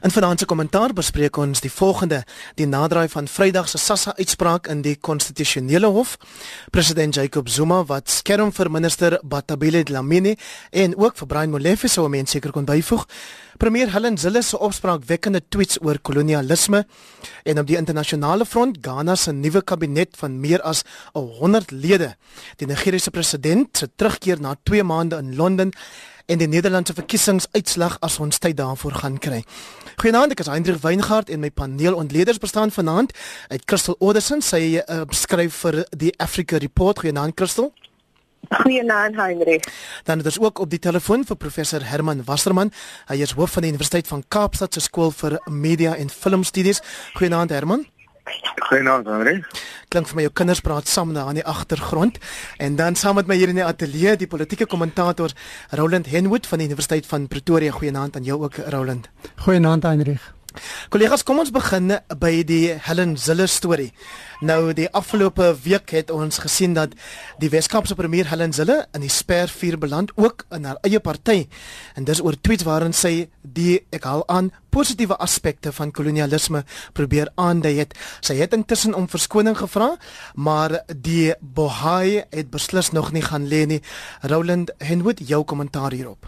[0.00, 2.22] In vanaand se kommentaar bespreek ons die volgende:
[2.56, 6.14] die naderdraai van Vrydag se SASSA uitspraak in die konstitusionele hof,
[6.72, 10.36] president Jacob Zuma wat skerm vir minister Batabile Dlamini
[10.70, 13.04] en ook vir Brian Molefe sou mense seker kon byvoeg.
[13.60, 16.86] Premier Helen Zille se opspraak wekkende tweets oor kolonialisme
[17.44, 20.80] en op die internasionale front Ghana se nuwe kabinet van meer as
[21.12, 22.14] 100 lede.
[22.56, 25.76] Die Nigeriese president se terugkeer na 2 maande in Londen
[26.30, 29.42] en die Nederlandse verkiesingsuitslag as ons tyd daarvoor gaan kry.
[30.00, 33.12] Goeienaand, ek is Hendrik Weingart en my paneel ontleeders bestaan vanaand
[33.50, 37.02] uit Christel Oderson, sy uh, skryf vir die Africa Report.
[37.02, 37.72] Goeienaand Christel.
[38.62, 39.66] Goeienaand Hendrik.
[40.06, 42.70] Dan ons ook op die telefoon vir professor Herman Wasserman.
[43.10, 46.82] Hy is hoof van die Universiteit van Kaapstad se skool vir media en filmstudies.
[47.18, 47.86] Goeienaand Herman.
[48.70, 49.44] Goeienaand, Henry.
[49.90, 52.18] Klink vir my jou kinders praat saam daar aan die agtergrond.
[52.58, 55.32] En dan saam met my hier in die ateljee, die politieke kommentator
[55.70, 57.70] Roland Henwood van die Universiteit van Pretoria.
[57.70, 59.08] Goeienaand aan jou ook, Roland.
[59.36, 60.18] Goeienaand, Henry.
[60.90, 63.90] Kollegas, kom ons begin by die Helen Zille storie.
[64.42, 66.96] Nou die afgelope week het ons gesien dat
[67.38, 71.44] die Weskaapse premier Helen Zille in die spervuur beland ook in haar eie party.
[71.94, 76.64] En dis oor tweets waarin sy die ek haal aan positiewe aspekte van kolonialisme
[76.98, 77.94] probeer aandui het.
[78.20, 79.92] Sy het intussen om verskoning gevra,
[80.34, 83.82] maar die Bohai het beslis nog nie gaan lê nie.
[84.22, 86.26] Roland Henwood, jou kommentaar hierop.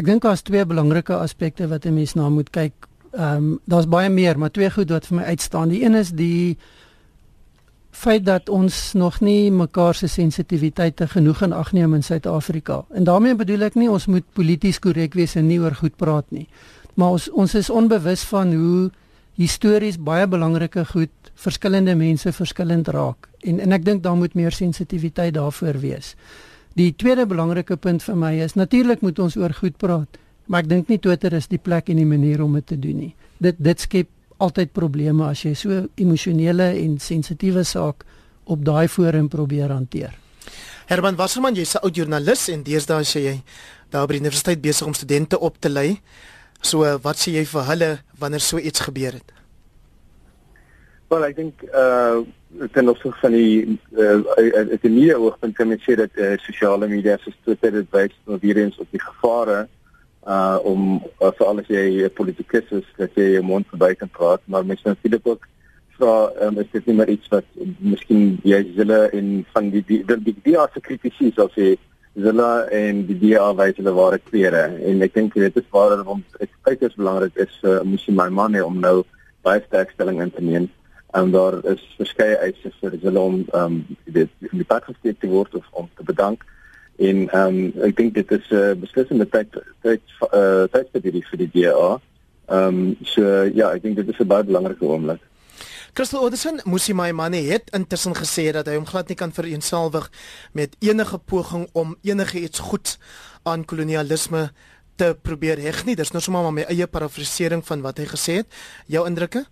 [0.00, 3.88] Ek dink daar's twee belangrike aspekte wat 'n mens na moet kyk ehm um, daar's
[3.88, 5.68] baie meer, maar twee goed wat vir my uitstaan.
[5.68, 6.56] Die een is die
[7.90, 12.84] feit dat ons nog nie mekaar se sensitiwiteite genoeg in ag neem in Suid-Afrika.
[12.90, 16.30] En daarmee bedoel ek nie ons moet polities korrek wees en nie oor goed praat
[16.30, 16.48] nie.
[16.94, 18.90] Maar ons ons is onbewus van hoe
[19.36, 23.28] histories baie belangrike goed verskillende mense verskillend raak.
[23.40, 26.14] En en ek dink daar moet meer sensitiwiteit daarvoor wees.
[26.74, 30.21] Die tweede belangrike punt vir my is natuurlik moet ons oor goed praat.
[30.46, 32.98] Maar ek dink nie Twitter is die plek en die manier om dit te doen
[33.06, 33.14] nie.
[33.42, 34.08] Dit dit skep
[34.42, 38.04] altyd probleme as jy so emosionele en sensitiewe saak
[38.50, 40.16] op daai forum probeer hanteer.
[40.90, 43.42] Herman Wasserman, jy's 'n oud joernalis en deesdae sê jy
[43.90, 46.00] daar by die universiteit besig om studente op te lei.
[46.62, 49.32] So wat sê jy vir hulle wanneer so iets gebeur het?
[51.08, 52.22] Wel, ek dink uh
[52.72, 56.88] ten opsigte van die uh uit die media oogpunt kan mens sê dat uh, sosiale
[56.88, 59.68] media soos Twitter dit wys nou weer eens op die gevare
[60.26, 64.08] uh om uh, veral as jy 'n politikus is dat jy jou mond verby kan
[64.08, 65.48] praat maar mens moet natuurlik ook
[65.96, 67.44] vra um, is dit nie maar iets wat
[67.78, 71.76] miskien jy hulle in van die die die, die, die as kritisie sal sê
[72.14, 74.66] hulle en die DA wys hulle ware klere.
[74.84, 78.28] En ek dink dit is waar om dit uiters belangrik is uh, moes jy my
[78.28, 79.02] man om nou
[79.42, 80.68] baie sterk stelling in te neem.
[81.16, 85.28] En daar is verskeie eise vir hulle om um, dit in die pad gesteek te
[85.28, 86.44] word of om te bedank
[86.96, 89.48] en ehm um, ek dink dit is 'n uh, beslissende tyd
[89.82, 92.00] tyd uh, tyd vir die vir die DA.
[92.48, 93.22] Ehm um, so
[93.54, 95.20] ja, ek dink dit is 'n baie belangrike oomblik.
[95.92, 96.60] Crystal Oderson
[96.94, 100.10] my manne het intussen gesê dat hy hom glad nie kan vereensalwig
[100.52, 102.98] met enige poging om enige iets goeds
[103.42, 104.50] aan kolonialisme
[104.96, 105.96] te probeer heg nie.
[105.96, 108.46] Dis nou sommer maar my eie parafrasering van wat hy gesê het.
[108.86, 109.44] Jou indrukke?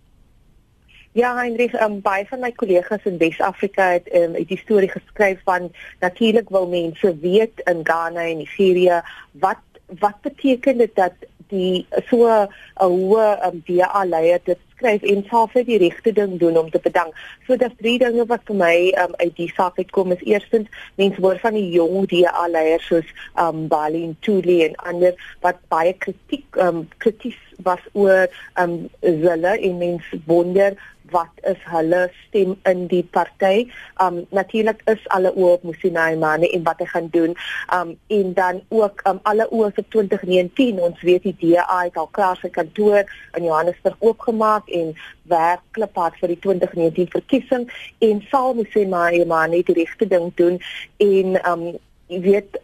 [1.13, 5.67] Ja, Heinrich, um, baie van my kollegas in Wes-Afrika het um, die storie geskryf van
[5.99, 9.01] natuurlik wil mense weet in Ghana en Nigeria
[9.43, 9.59] wat
[9.99, 11.11] wat beteken dit dat
[11.51, 12.47] die so 'n
[12.79, 17.13] hoë um, DA leier dit skryf en self die regte ding doen om te bedank.
[17.47, 20.11] So daar's drie dinge wat vir my um, uit die saak uitkom.
[20.15, 24.75] Is eerstens mense hoor van die jong DA leiers soos um Bali en Tuli en
[24.75, 30.79] ander wat baie kritiek um krities was oor um hulle en mense wonder
[31.11, 33.67] wat is hulle stem in die party.
[34.03, 37.35] Um natuurlik is alle oë op Musinai Mane en wat hy gaan doen.
[37.75, 40.79] Um en dan ook um alle oë vir 2019.
[40.79, 43.03] Ons weet die DA het al klaar sy kantoor
[43.37, 44.95] in Johannesburg oopgemaak en
[45.31, 47.69] werk kliphard vir die 2019 verkiesing
[47.99, 50.59] en sal Musinai Mane die regte ding doen
[50.97, 51.71] en um
[52.11, 52.59] jy weet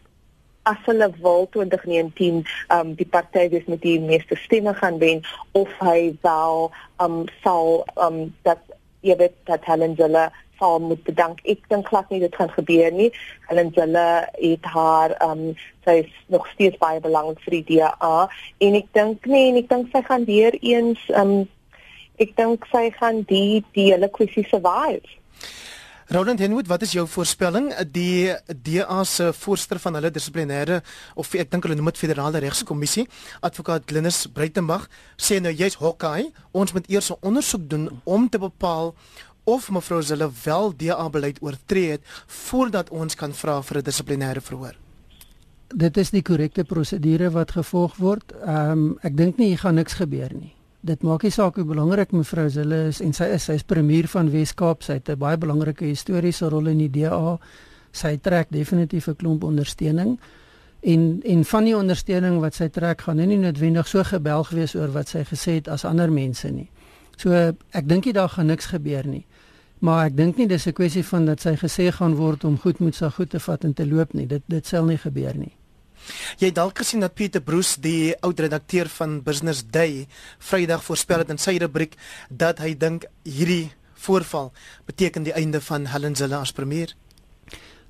[0.67, 2.41] as hulle wil 2019
[2.75, 6.67] um die party wees met die meeste stemme gaan wen of hy wel
[7.03, 8.63] um sal um dat
[9.05, 10.27] jy weet dat Helen Zille
[10.57, 11.41] sal moet bedank.
[11.45, 13.11] Ek dink glad nie dit gaan gebeur nie.
[13.47, 15.51] Helen Zille het haar um
[15.85, 18.15] sy is nog steeds baie belangrik vir die DA
[18.65, 21.37] en ek dink nee en ek dink sy gaan weer eens um
[22.17, 25.05] ek dink sy gaan die die hele kwessie survive.
[26.07, 27.65] Roland Henwood, wat is jou voorspelling?
[27.91, 28.31] Die
[28.63, 30.77] DA se voorsteur van hulle dissiplinêre
[31.19, 33.03] of ek dink hulle noem dit federale regskommissie,
[33.43, 34.85] advokaat Glenis Breitenberg,
[35.19, 38.95] sê nou jy's Hawkeye, ons moet eers 'n ondersoek doen om te bepaal
[39.43, 44.41] of mevrou Zille wel DA beleid oortree het voordat ons kan vra vir 'n dissiplinêre
[44.41, 44.75] verhoor.
[45.75, 48.31] Dit is die korrekte prosedure wat gevolg word.
[48.31, 50.56] Ehm um, ek dink nie hier gaan niks gebeur nie.
[50.87, 54.31] Dit maak nie saak hoe belangrik mevrou Zille is en sy is sy's premier van
[54.31, 57.37] Wes-Kaap sy het 'n baie belangrike historiese rol in die DA
[57.91, 60.17] sy trek definitief 'n klomp ondersteuning
[60.81, 64.91] en en van die ondersteuning wat sy trek gaan nie noodwendig so gebelg wees oor
[64.91, 66.69] wat sy gesê het as ander mense nie.
[67.17, 67.33] So
[67.71, 69.25] ek dink nie daar gaan niks gebeur nie.
[69.79, 72.79] Maar ek dink nie dis 'n kwessie van dat sy gesê gaan word om goed
[72.79, 74.27] moet sy goed te vat en te loop nie.
[74.27, 75.53] Dit dit sal nie gebeur nie.
[76.37, 80.07] Jy dalk gesien dat Pieter Bruce, die oud redakteur van Business Day,
[80.39, 81.97] Vrydag voorspel het in sy rubriek
[82.29, 84.51] dat hy dink hierdie voorval
[84.85, 86.93] beteken die einde van Helen Zille as premier.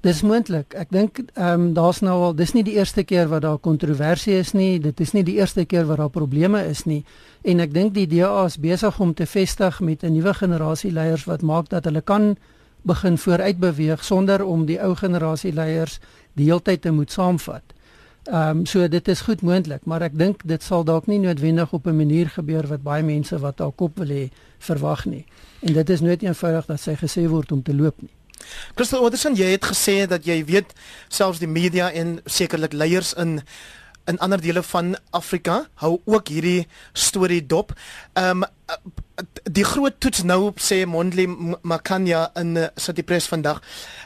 [0.06, 0.76] Dis moontlik.
[0.78, 4.38] Ek dink ehm um, daar's nou al dis nie die eerste keer wat daar kontroversie
[4.38, 4.78] is nie.
[4.80, 7.02] Dit is nie die eerste keer wat daar probleme is nie.
[7.42, 11.26] En ek dink die DA is besig om te vestig met 'n nuwe generasie leiers
[11.26, 12.38] wat maak dat hulle kan
[12.86, 16.00] begin vooruit beweeg sonder om die ou generasie leiers
[16.34, 17.74] die heeltyd te moet saamvat.
[18.28, 21.72] Ehm um, so dit is goed moontlik, maar ek dink dit sal dalk nie noodwendig
[21.74, 24.30] op 'n manier gebeur wat baie mense wat daar kop wil hê
[24.60, 25.26] verwag nie.
[25.60, 28.12] En dit is nooit eenvoudig dat sy gesê word om te loop nie.
[28.74, 30.74] Crystal Anderson, jy het gesê dat jy weet
[31.08, 33.42] selfs die media en sekerlik leiers in
[34.08, 37.74] in ander dele van Afrika hou ook hierdie storie dop.
[38.14, 38.50] Ehm um,
[39.44, 41.28] die groot toets nou sê Mondli
[41.62, 43.62] Makanya in uh, City Press vandag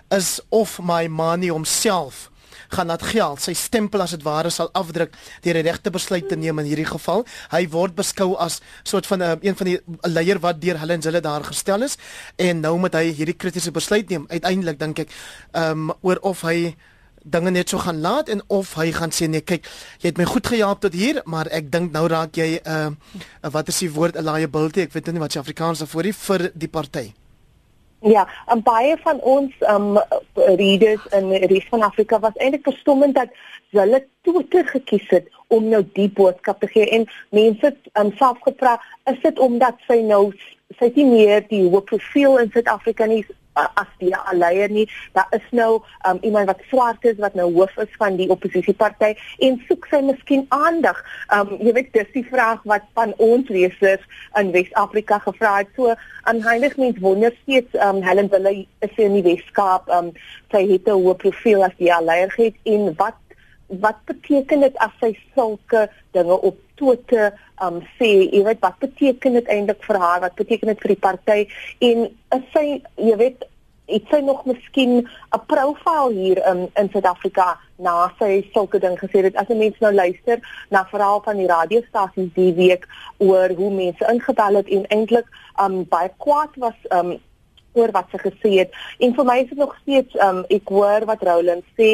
[0.10, 2.31] is of my money homself
[2.74, 6.36] gaan laat geld sy stempel as dit ware sal afdruk deur die regte besluit te
[6.36, 7.26] neem in hierdie geval.
[7.52, 10.94] Hy word beskou as soort van 'n uh, een van die leier wat deur hulle
[10.94, 11.98] en hulle daar gestel is
[12.36, 14.26] en nou moet hy hierdie kritiese besluit neem.
[14.30, 15.10] Uiteindelik dink ek
[15.52, 16.76] ehm um, oor of hy
[17.24, 19.68] dinge net so gaan laat en of hy gaan sê nee kyk
[20.02, 22.90] jy het my goed gehelp tot hier maar ek dink nou raak jy 'n uh,
[23.44, 26.52] uh, wat is die woord liability ek weet nie wat se Afrikaans daarvoor is vir
[26.56, 27.14] die party
[28.02, 30.00] Ja, en baie van ons um
[30.34, 33.36] readers in die res van Afrika was eintlik verstommend dat
[33.78, 36.90] hulle Twitter gekies het om nou die boodskap te gee.
[36.90, 38.80] En mense het um self gevra,
[39.12, 40.32] is dit omdat sy nou
[40.80, 43.22] sy het nie meer die hoë profiel in Suid-Afrika nie
[43.56, 44.88] uh, as die leier nie.
[45.14, 49.14] Daar is nou um, iemand wat swart is wat nou hoof is van die oppositieparty
[49.48, 51.00] en soek sy miskien aandag.
[51.36, 54.04] Um jy weet dis die vraag wat van ons lesers
[54.40, 55.72] in Wes-Afrika gevra het.
[55.76, 55.96] So
[56.30, 60.14] aanheilig mens wonder steeds um Helen Wille is in die Weskaap um
[60.52, 63.18] sy het 'n hoë profiel as die leier het en wat
[63.80, 67.32] wat beteken dit as sy sulke dinge op Twitter
[67.62, 70.20] um sê, jy weet wat beteken dit eintlik vir haar?
[70.26, 71.40] Wat beteken dit vir die party?
[71.88, 72.06] En
[72.38, 72.66] is sy,
[72.98, 73.46] jy weet,
[73.92, 79.24] het sy nog miskien 'n profiel hier um, in Suid-Afrika na sy sulke ding gesê
[79.24, 80.40] het as 'n mens nou luister
[80.70, 82.88] na verhaal van die radiostasies die week
[83.18, 85.28] oor hoe mense ingebel het en eintlik
[85.64, 87.20] um baie kwaad was um
[87.74, 88.76] oor wat sy gesê het.
[89.00, 91.92] En vir my is dit nog steeds um ek hoor wat Roland sê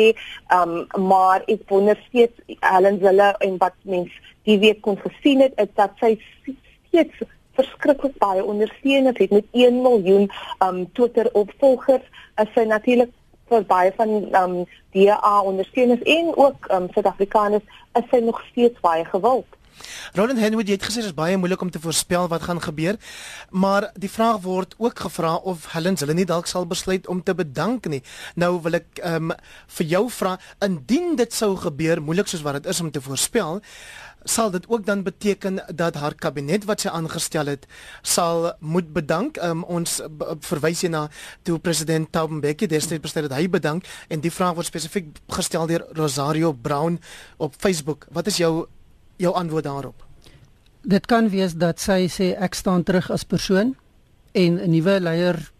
[0.53, 4.13] um maar ek wonder steeds Helen Zille en wat mens
[4.47, 6.15] die week kon gesien het is dat sy
[6.45, 7.25] steeds
[7.57, 10.29] verskriklik baie ondersteuners het met 1 miljoen
[10.65, 12.05] um Twitter opvolgers.
[12.35, 13.13] As sy natuurlik
[13.49, 14.57] vir baie van um
[14.95, 17.63] DA ondersteuners en ook um Suid-Afrikaners
[17.99, 19.56] is sy nog steeds baie gewild
[20.13, 22.97] Roland Henwood het gesê dit is baie moeilik om te voorspel wat gaan gebeur,
[23.49, 27.35] maar die vraag word ook gevra of Helen hulle nie dalk sal besluit om te
[27.35, 28.01] bedank nie.
[28.35, 29.35] Nou wil ek ehm um,
[29.77, 33.61] vir jou vra indien dit sou gebeur, moeilik soos wat dit is om te voorspel,
[34.27, 37.65] sal dit ook dan beteken dat haar kabinet wat sy aangestel het
[38.01, 39.37] sal moet bedank.
[39.43, 40.01] Um, ons
[40.49, 41.07] verwys hier na
[41.47, 45.67] toe president Thabo Mbeki destyds besluit dat hy bedank en die vraag word spesifiek gestel
[45.67, 46.99] deur Rosario Brown
[47.37, 48.07] op Facebook.
[48.11, 48.67] Wat is jou
[49.17, 50.05] jou antwoord daarop?
[50.81, 53.75] Dit kan wees dat sy sê ek staan terug as persoon
[54.31, 55.51] en 'n nuwe leier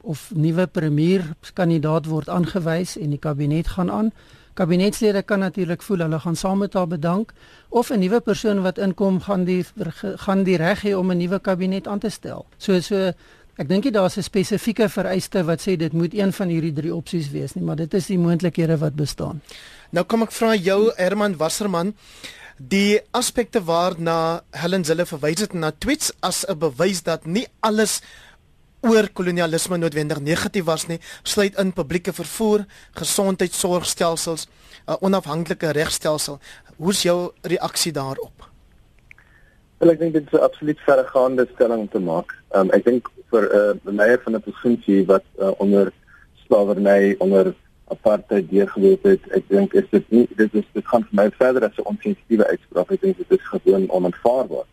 [0.00, 1.24] of nuwe premier
[1.54, 4.12] kandidaat word aangewys en die kabinet gaan aan.
[4.58, 7.32] Kabinetslede kan natuurlik voel hulle gaan saam met haar bedank
[7.68, 9.64] of 'n nuwe persoon wat inkom gaan die
[10.16, 12.46] gaan die reg hê om 'n nuwe kabinet aan te stel.
[12.58, 13.12] So so
[13.56, 16.94] ek dink jy daar's 'n spesifieke vereiste wat sê dit moet een van hierdie drie
[16.94, 19.40] opsies wees nie, maar dit is die moontlikhede wat bestaan.
[19.90, 21.94] Nou kom ek vra jou Herman Wasserman
[22.58, 28.00] die aspekte waarna Helen Zille verwys het na tweets as 'n bewys dat nie alles
[28.80, 34.46] oor kolonialisme noodwendig negatief was nie, sluit in publieke vervoer, gesondheidsorgstelsels,
[34.86, 36.38] 'n onafhanklike regstelsel.
[36.76, 38.48] Hoe is jou reaksie daarop?
[39.78, 42.34] Wel, ek dink dit is 'n absoluut verregaande stelling om te maak.
[42.54, 45.92] Um, ek dink vir 'n uh, leier van 'n provinsie wat uh, onder
[46.46, 47.54] slawerny onder
[47.88, 49.28] apartheid deurgeloop het.
[49.36, 52.46] Ek dink is dit nie dit is dit gaan vir my verder as 'n onsensitiewe
[52.46, 52.90] uitspraak.
[52.92, 54.66] Ek dink dit is gewoon onaanvaarbaar.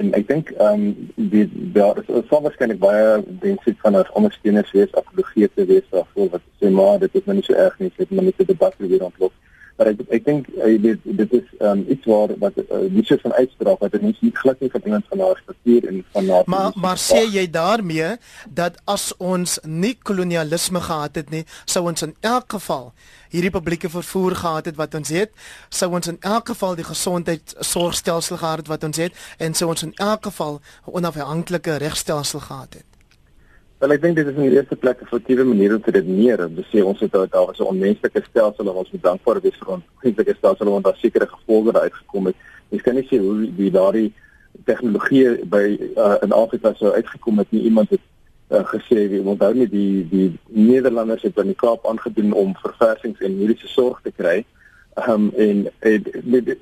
[0.00, 4.72] En ek dink ehm um, die daar is so waarskynlik baie mense van ons ondersteuners
[4.72, 7.92] wees apologie te wees daarvoor wat sê maar dit is nou nie so erg nie,
[7.96, 9.32] dit is net 'n debat weer ontlok.
[9.76, 10.48] Maar ek ek dink
[10.82, 14.34] dit dit is um, iets waar wat uh, die soort van uitspraak wat mense nie
[14.34, 18.16] glad nie van iemand van haar struktuur en van haar Maar maar sê jy daarmee
[18.48, 22.92] dat as ons nie kolonialisme gehad het nie, sou ons in elk geval
[23.32, 25.32] hierdie publieke vervoer gehad het wat ons het,
[25.68, 29.88] sou ons in elk geval die gesondheidsorgstelsel gehad het wat ons het en sou ons
[29.88, 32.91] in elk geval 'n onafhanklike regstelsel gehad het.
[33.82, 36.44] Wel ek dink dit is in die eerste plek 'n effektiewe manier om te redeneer.
[36.46, 39.58] Om te sê ons het daar was 'n onmenslike stelsel en ons moet dankbaar wees
[39.58, 42.36] vir ons onmenslike stelsel want daar sekere gevolge daar uitgekom het.
[42.68, 44.12] Mens kan nie sê hoe die daardie
[44.64, 47.62] tegnologie by uh, in Afrika sou uitgekom het nie.
[47.62, 48.00] Iemand het
[48.50, 53.20] uh, gesê wie onthou nie die die Nederlanders het aan die Kaap aangedoen om verversings
[53.20, 54.44] en mediese sorg te kry.
[54.94, 56.04] Ehm um, en en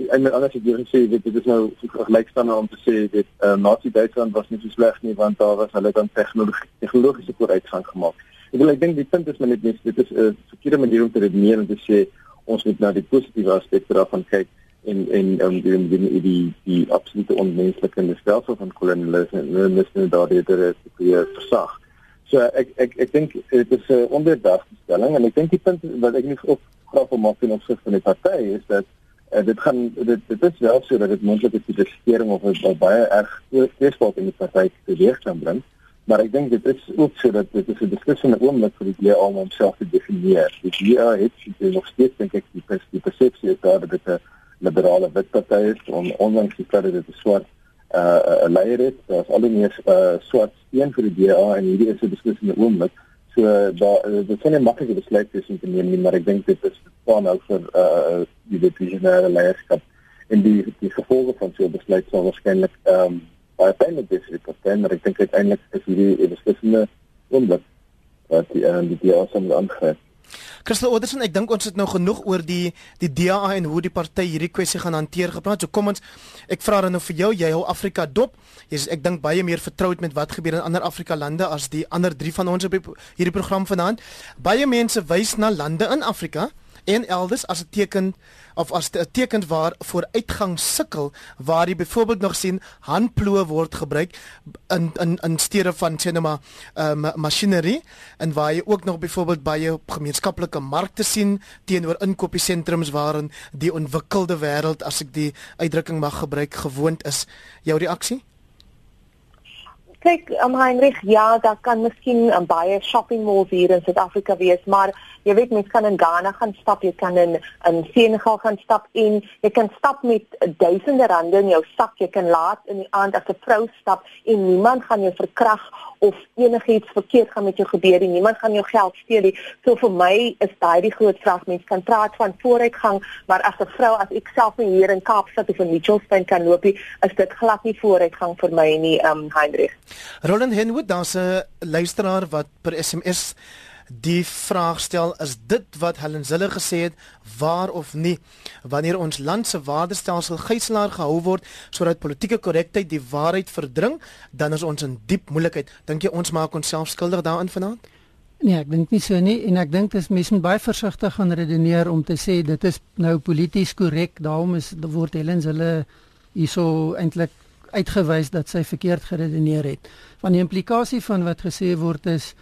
[0.09, 3.57] en anders het jy gesê dit dit is nou gelykstaande om te sê dit uh,
[3.59, 7.87] Nazi Duitsland was nie so sleg nie want daar was hulle dan tegnologie tegnologiese vooruitgang
[7.87, 8.15] gemaak.
[8.53, 11.03] Ek wil ek dink die punt is maar net dit is 'n uh, verkeerde manier
[11.03, 12.07] om te redeneer en te sê
[12.45, 14.47] ons moet na die positiewe aspekte daarvan kyk
[14.85, 20.11] en en um, die die die die, absolute onmenslike stelsel van kolonialisme en dis net
[20.11, 21.81] daardie dit is die versag.
[22.31, 25.83] So ek ek ek dink dit is 'n onderdagte stelling en ek dink die punt
[25.99, 26.61] wat ek net op
[26.93, 28.85] wil maak in opsig van die party is dat
[29.33, 32.43] uh, dit gaan dit dit is wel so dat dit moontlik is die regering of
[32.43, 33.43] 'n baie erg
[33.77, 35.63] tweespalt in die party teweeg kan bring.
[36.05, 37.81] Maar ek dink dit is ook so dat dit is
[38.23, 40.59] 'n 'n oomblik vir die DA om homself te definieer.
[40.63, 43.91] Die DA het dit nog steeds dink ek die pers die persepsie is daar dat
[43.91, 44.19] dit 'n
[44.59, 47.47] liberale witparty is om ondanks die feit dat dit 'n swart
[47.95, 51.65] uh 'n leier het, daar's al die meer uh swart steen vir die DA en
[51.65, 52.93] hierdie is 'n 'n oomblik.
[53.35, 56.65] So daar dit is 'n maklike besluit tussen te neem nie, maar ek dink dit
[56.65, 59.81] is van nou vir uh die divisionele leierskap
[60.29, 63.23] en die die gevolge van so 'n besluit sal waarskynlik ehm um,
[63.57, 66.89] baie pynlik wees vir die party, maar ek dink uiteindelik is hierdie 'n beslissende
[67.29, 67.63] oomblik
[68.29, 69.99] wat die uh, die DA sal aangryp.
[70.65, 73.93] Christel Oderson, ek dink ons het nou genoeg oor die die DA en hoe die
[73.93, 75.65] party hierdie kwessie gaan hanteer gepraat.
[75.65, 76.03] So kom ons
[76.53, 78.37] ek vra dan nou vir jou, jy hou Afrika dop.
[78.73, 81.87] Jy's ek dink baie meer vertroud met wat gebeur in ander Afrika lande as die
[81.89, 84.05] ander 3 van ons op hierdie program vanaand.
[84.37, 86.51] Baie mense wys na lande in Afrika
[86.95, 88.15] en elders as 'n teken
[88.55, 94.19] of as 'n teken waar vooruitgang sukkel waar jy byvoorbeeld nog sien handploë word gebruik
[94.69, 96.41] in in in steede van sinema
[96.75, 97.83] um, masjinerie
[98.19, 104.39] en waar jy ook nog byvoorbeeld baie gemeenskaplike markte sien teenoor inkopiesentrums waarin die ontwikkelde
[104.39, 107.27] wêreld as ek die uitdrukking mag gebruik gewoond is.
[107.63, 108.25] Jou reaksie
[110.01, 114.37] kyk am um, Heinrich ja daar kan miskien um, baie shopping malls hier in Suid-Afrika
[114.37, 114.93] wees maar
[115.29, 117.37] jy weet mens kan in Ghana gaan stap jy kan in
[117.69, 120.25] in Senegal gaan stap en jy kan stap met
[120.59, 121.97] duisende rande in jou sak.
[122.01, 125.63] Jy kan laat in die aand as 'n vrou stap en niemand gaan jou verkrag
[126.01, 129.35] of enigiets verkeerd gaan met jou gebeur en niemand gaan jou geld steel nie.
[129.65, 131.47] So vir my is daai die groot vraag.
[131.47, 135.49] Mens kan praat van vooruitgang maar as 'n vrou as ek self hier in Kaapstad
[135.49, 139.75] of in Mitchells kan loop is dit glad nie vooruitgang vir my nie um Heinrich.
[140.23, 143.35] Roland Henwood, daar's 'n luisteraar wat per SMS
[143.91, 146.95] die vraag stel: Is dit wat Helen Zille gesê het
[147.39, 148.19] waar of nie?
[148.63, 154.53] Wanneer ons land se waardestelsel gijslaar gehou word sodat politieke korrektheid die waarheid verdring, dan
[154.53, 155.71] is ons in diep moeilikheid.
[155.85, 157.91] Dink jy ons maak onsself skuldig daaraan vanaand?
[158.41, 161.35] Nee, ek dink nie so nie en ek dink dis mense moet baie versigtig gaan
[161.37, 164.17] redeneer om te sê dit is nou polities korrek.
[164.23, 165.85] Daarom is word Helen Zille
[166.33, 167.35] hierso eintlik
[167.75, 169.91] uitgewys dat sy verkeerd geredeneer het.
[170.23, 172.33] Van die implikasie van wat gesê word is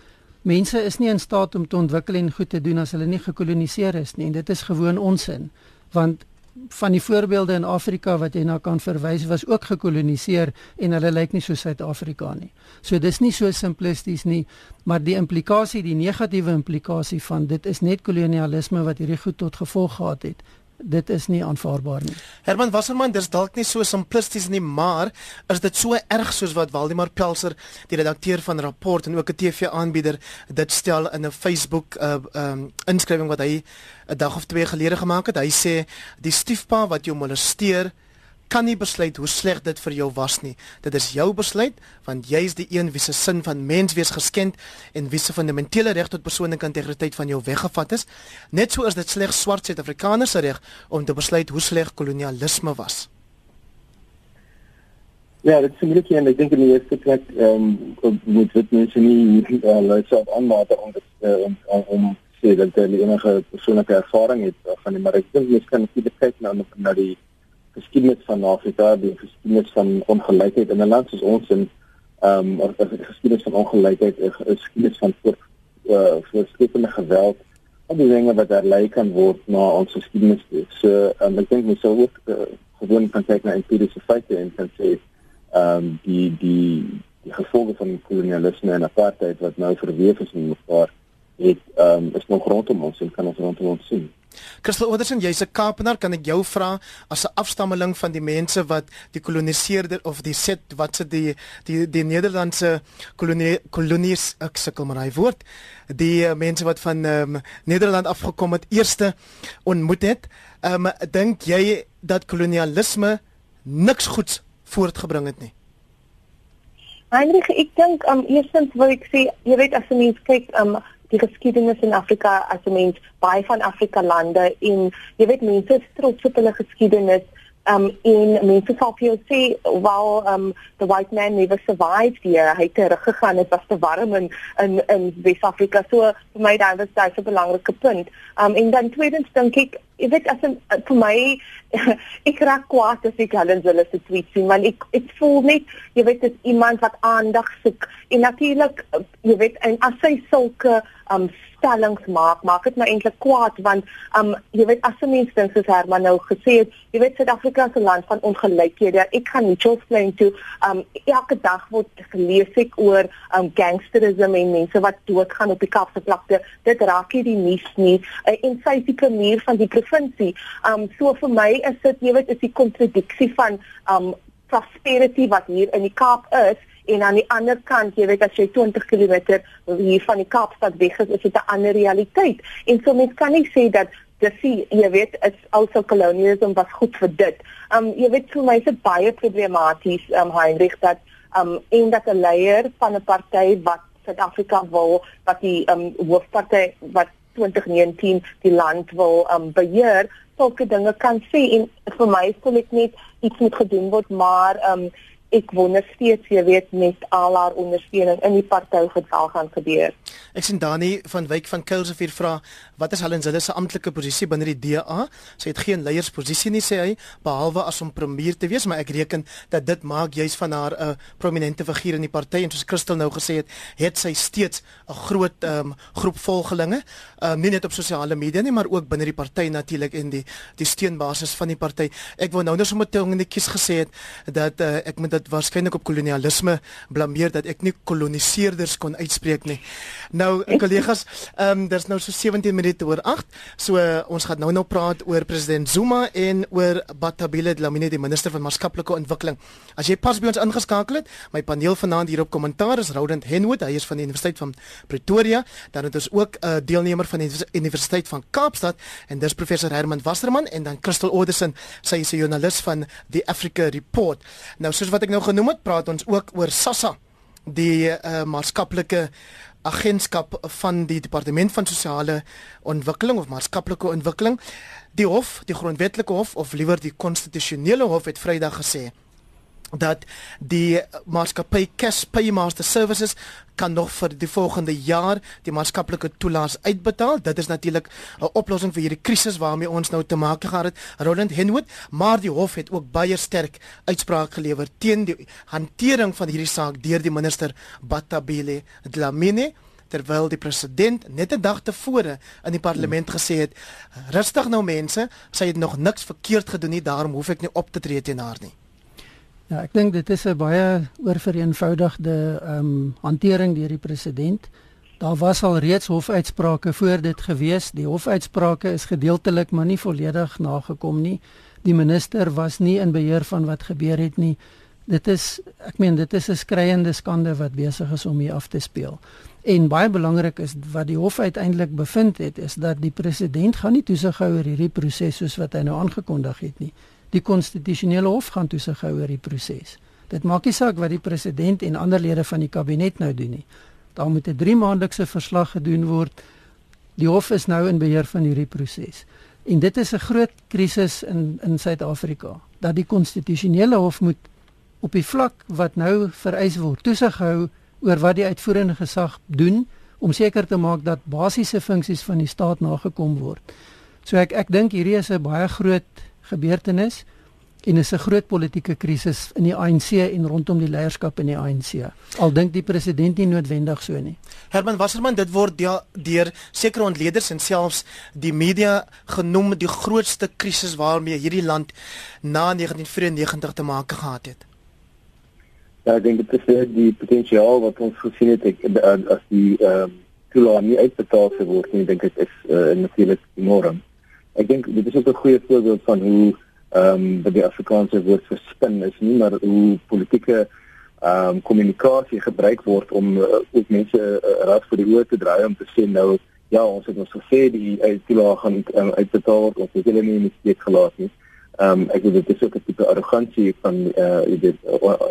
[0.42, 3.18] mense is nie in staat om te ontwikkel en goed te doen as hulle nie
[3.18, 5.50] gekoloniseer is nie en dit is gewoon onsin
[5.92, 6.24] want
[6.68, 11.12] van die voorbeelde in Afrika wat jy na kan verwys was ook gekoloniseer en hulle
[11.12, 12.50] lyk nie so Suid-Afrika nie.
[12.82, 14.44] So dis nie so simplisties nie,
[14.84, 19.60] maar die implikasie, die negatiewe implikasie van dit is net kolonialisme wat hierdie goed tot
[19.62, 20.42] gevolg gehad het
[20.78, 22.14] dit is nie aanvaarbaar nie.
[22.46, 25.10] Herman Wasserman, dis dalk nie so simplisties nie, maar
[25.50, 27.56] is dit so erg soos wat Waldemar Pelser,
[27.90, 30.18] die redakteur van rapport en ook 'n TV-aanbieder,
[30.48, 33.62] dit stel in 'n Facebook uh um inskrywing wat hy
[34.08, 35.36] 'n dag of twee gelede gemaak het.
[35.36, 35.86] Hy sê
[36.18, 37.92] die stiefpa wat jou molesteer
[38.48, 40.54] kan nie besluit hoe sleg dit vir jou was nie.
[40.82, 41.76] Dit is jou besluit
[42.06, 44.56] want jy is die een wie se sin van menswees geskend
[44.94, 48.06] en wie se fundamentele reg tot persoonlike integriteit van jou weggevat is.
[48.50, 52.74] Net so is dit slegs swart Suid-Afrikaners se reg om te besluit hoe sleg kolonialisme
[52.74, 53.08] was.
[55.46, 57.68] Ja, dit is moeilik en ek dink in die eerste plek ehm
[58.02, 62.08] um, moet dit mense nie uh, luister aan maar om uh, om om, om
[62.40, 66.18] sê dat hulle enige persoonlike ervaring het van die maar ek dink jy kan natuurlik
[66.18, 67.14] kyk na na die
[67.78, 71.68] geskiedenis van Afrika, die geskiedenis van ongelykheid in 'n land soos ons en
[72.20, 75.36] ehm um, die geskiedenis van ongelykheid, die geskiedenis van voor
[75.88, 77.36] uh, voorskrippende geweld
[77.88, 80.42] al die dinge wat herlei kan word na ons geskiedenis.
[80.80, 82.44] So um, ek dink mens sou ook uh,
[82.80, 84.98] gewoon kan kyk na empiriese feite en kan sê
[85.56, 90.52] ehm um, die die die gevolge van kolonialisme en apartheid wat nou verweef is in
[90.52, 90.92] mekaar
[91.40, 94.08] het ehm um, is nog rondom ons en kan ons rondom ons sien.
[94.62, 96.78] Christel Oderson, jy's 'n Kaapenaar, kan ek jou vra
[97.10, 101.34] as 'n afstammeling van die mense wat die koloniseerder of die set wat se die
[101.64, 102.82] die die Nederlandse
[103.16, 105.44] kolonie kolonies ek sukkel maar hy woord
[105.88, 109.14] die uh, mense wat van um, Nederland afgekom het eerste
[109.64, 110.28] ontmoet het.
[110.60, 113.20] Ehm um, dink jy dat kolonialisme
[113.62, 115.52] niks goeds voortgebring het nie?
[117.08, 120.76] Heinrich, ek dink um eerstens wil ek sê, jy weet as 'n mens kyk um
[121.08, 125.80] die geskiedenis in Afrika as 'n mens baie van Afrika lande en jy weet mense
[125.94, 127.26] trots op hulle geskiedenis
[127.68, 129.40] um in mense sal vir jou sê
[129.84, 132.54] while um the white man never survived here.
[132.56, 134.30] Hy het teruggegaan dit was te warm in
[134.64, 135.84] in in Wes-Afrika.
[135.90, 138.08] So vir my dan was dit 'n belangrike punt.
[138.36, 141.40] Um en dan tweedens dink ek jy weet as 'n vir my
[142.30, 145.64] ek raak kwaad as ek hulle hulle se tweets sien want ek ek voel net
[145.94, 147.88] jy weet dit iemand wat aandag soek.
[148.08, 148.84] En natuurlik
[149.22, 153.84] jy weet en as hy sulke um stellings maak maak dit my eintlik kwaad want
[154.18, 157.66] um jy weet as 'n mens dink soos Herman nou gesê het jy weet Suid-Afrika
[157.66, 160.32] is 'n land van ongelykhede ek gaan Mitchells Plain toe.
[160.68, 163.04] Um elke dag word gelees ek oor
[163.36, 166.40] um gangsterisme en mense wat doodgaan op die Kaapse vlakte.
[166.62, 168.00] Dit raak nie die nuus nie.
[168.26, 170.34] Uh, en sy is die premier van die provinsie
[170.70, 173.60] um so vir my is dit jy weet is die kontradiksie van
[173.90, 174.14] um
[174.48, 176.56] prosperity wat hier in die Kaap is
[176.88, 179.14] en aan die ander kant jy weet as jy 20 km
[179.78, 183.32] hier van die Kaapstad weg is is dit 'n ander realiteit en so mens kan
[183.32, 183.88] nie sê dat
[184.22, 187.42] dis jy weet is also kolonialisme was goed vir dit.
[187.76, 190.98] Um jy weet vir my is dit baie problematies um Heinrich dat
[191.38, 196.72] um en dat 'n leier van 'n party wat Suid-Afrika wil wat die um hoofparty
[196.92, 202.56] wat 2019 die land wil um beheer sulke dinge kan sê en vir my voel
[202.56, 204.90] ek net iets moet gedoen word maar um
[205.34, 209.92] ek wonder steeds jy weet met al haar ondersteuning in die party geval gaan gebeur.
[210.36, 212.34] Ek sien Dani van Wyk van Kuilsrivier vra
[212.78, 215.06] wat is Helen Zille se amptelike posisie binne die DA?
[215.40, 216.90] Sy het geen leiersposisie nie sê hy
[217.24, 220.76] behalwe as om premier te wees, maar ek reken dat dit maak juis van haar
[220.76, 224.12] 'n uh, prominente figuur in die party en soos Christel nou gesê het, het sy
[224.12, 226.82] steeds 'n groot um, groep volgelinge,
[227.22, 230.24] um, nie net op sosiale media nie, maar ook binne die party natuurlik en die
[230.56, 231.90] die steunbasis van die party.
[232.18, 233.88] Ek wou nou net sommer te ongetjies gesê het
[234.26, 236.60] dat uh, ek moet dit waarskynlik op kolonialisme
[236.90, 239.60] blameer dat ek nie koloniseerders kon uitspreek nie.
[240.18, 241.04] Nou kollegas,
[241.36, 243.26] ehm um, daar's nou so 17 minute oor 8.
[243.56, 248.00] So uh, ons gaan nou nou praat oor president Zuma en oor Batabile Dlamini die
[248.02, 249.38] minister van maatskaplike ontwikkeling.
[249.78, 253.28] As jy pas by ons ingeskakel het, my paneel vanaand hier op kommentaar is Roland
[253.30, 254.54] Henwood, hy is van die Universiteit van
[254.90, 255.44] Pretoria,
[255.76, 258.76] dan het ons ook 'n uh, deelnemer van die Universiteit van Kaapstad
[259.08, 263.26] en dis professor Herman Wasserman en dan Crystal Oderson, sy is 'n joernalis van die
[263.28, 264.24] Africa Report.
[264.58, 266.96] Nou soos wat ek nou genoem het, praat ons ook oor SASSA
[267.54, 269.08] die uh, maatskaplike
[269.68, 272.22] agentskap van die departement van sosiale
[272.62, 274.40] ontwikkeling of maatskaplike ontwikkeling.
[274.96, 278.88] Die hof die grondwetlike hof of liewer die konstitusionele hof het vrydag gesê
[279.76, 280.04] dat
[280.40, 283.14] die maatskappy Cash Paymaster Services
[283.58, 287.20] kan nog vir die volgende jaar die maatskaplike toelaas uitbetaal.
[287.22, 287.88] Dit is natuurlik
[288.20, 290.78] 'n oplossing vir hierdie krisis waarmee ons nou te maak gehad het.
[290.98, 296.28] Roland Henwood, maar die hof het ook baie sterk uitspraak gelewer teen die hantering van
[296.28, 299.54] hierdie saak deur die minister Batabile Dlamini
[299.88, 303.52] terwyl die president net 'n dag tevore in die parlement gesê het
[304.10, 307.70] rustig nou mense sy het nog niks verkeerd gedoen nie daarom hoef ek nie op
[307.70, 308.52] te tree teen haar nie
[309.48, 314.48] Ja, ek dink dit is 'n baie oorvereenvoudigde ehm um, hantering deur die president.
[314.98, 317.70] Daar was al reeds hofuitsprake voor dit gewees.
[317.70, 321.20] Die hofuitsprake is gedeeltelik maar nie volledig nagekom nie.
[321.62, 324.36] Die minister was nie in beheer van wat gebeur het nie.
[324.84, 328.48] Dit is ek meen dit is 'n skreiende skande wat besig is om hier af
[328.48, 328.98] te speel.
[329.42, 333.72] En baie belangrik is wat die hof uiteindelik bevind het is dat die president gaan
[333.72, 336.72] nie toesig hou oor hierdie proses soos wat hy nou aangekondig het nie
[337.10, 339.78] die konstitusionele hof gaan toesig hou oor die proses.
[340.08, 343.30] Dit maak nie saak wat die president en ander lede van die kabinet nou doen
[343.30, 343.44] nie.
[343.94, 346.22] Daar moet 'n 3 maandelikse verslag gedoen word.
[346.94, 349.04] Die hof is nou in beheer van hierdie proses.
[349.44, 354.16] En dit is 'n groot krisis in in Suid-Afrika dat die konstitusionele hof moet
[354.80, 357.48] op die vlak wat nou vereis word toesig hou
[357.80, 359.66] oor wat die uitvoerende gesag doen
[359.98, 363.52] om seker te maak dat basiese funksies van die staat nagekom word.
[364.04, 365.84] So ek ek dink hierdie is 'n baie groot
[366.30, 367.04] gebeurtenis
[367.66, 371.36] en is 'n groot politieke krisis in die ANC en rondom die leierskap in die
[371.36, 371.90] ANC.
[372.18, 374.16] Al dink die president nie noodwendig so nie.
[374.48, 375.58] Herman Wasserman, dit word
[375.92, 381.72] deur sekere ontleeders en selfs die media genoem die grootste krisis waarmee hierdie land
[382.20, 384.46] na 1994 te maak gehad het.
[385.84, 388.64] Ja, ek dink dit is die potensiaal wat ons gesien het ek,
[389.08, 389.96] as die ehm um,
[390.28, 393.80] toelaat nie uitbetaal word nie, dink ek is uh, natuurlik enorm.
[394.38, 396.34] Ek dink dit is ook 'n goeie voorbeeld van hoe
[396.68, 400.48] ehm um, dat die Afrikaanse woord vir spin is nie maar hoe politieke
[401.00, 405.16] ehm um, kommunikasie gebruik word om uh, ook mense uh, raad vir die oor te
[405.16, 409.40] draai om te sê nou ja ons het ons gesê die uitlaag gaan um, uitbetaal
[409.46, 411.10] word ons het hulle nie in die steek gelaat nie.
[411.58, 413.74] Ehm um, ek dink dit is ook 'n tipe arrogansie van
[414.06, 414.58] uh jy weet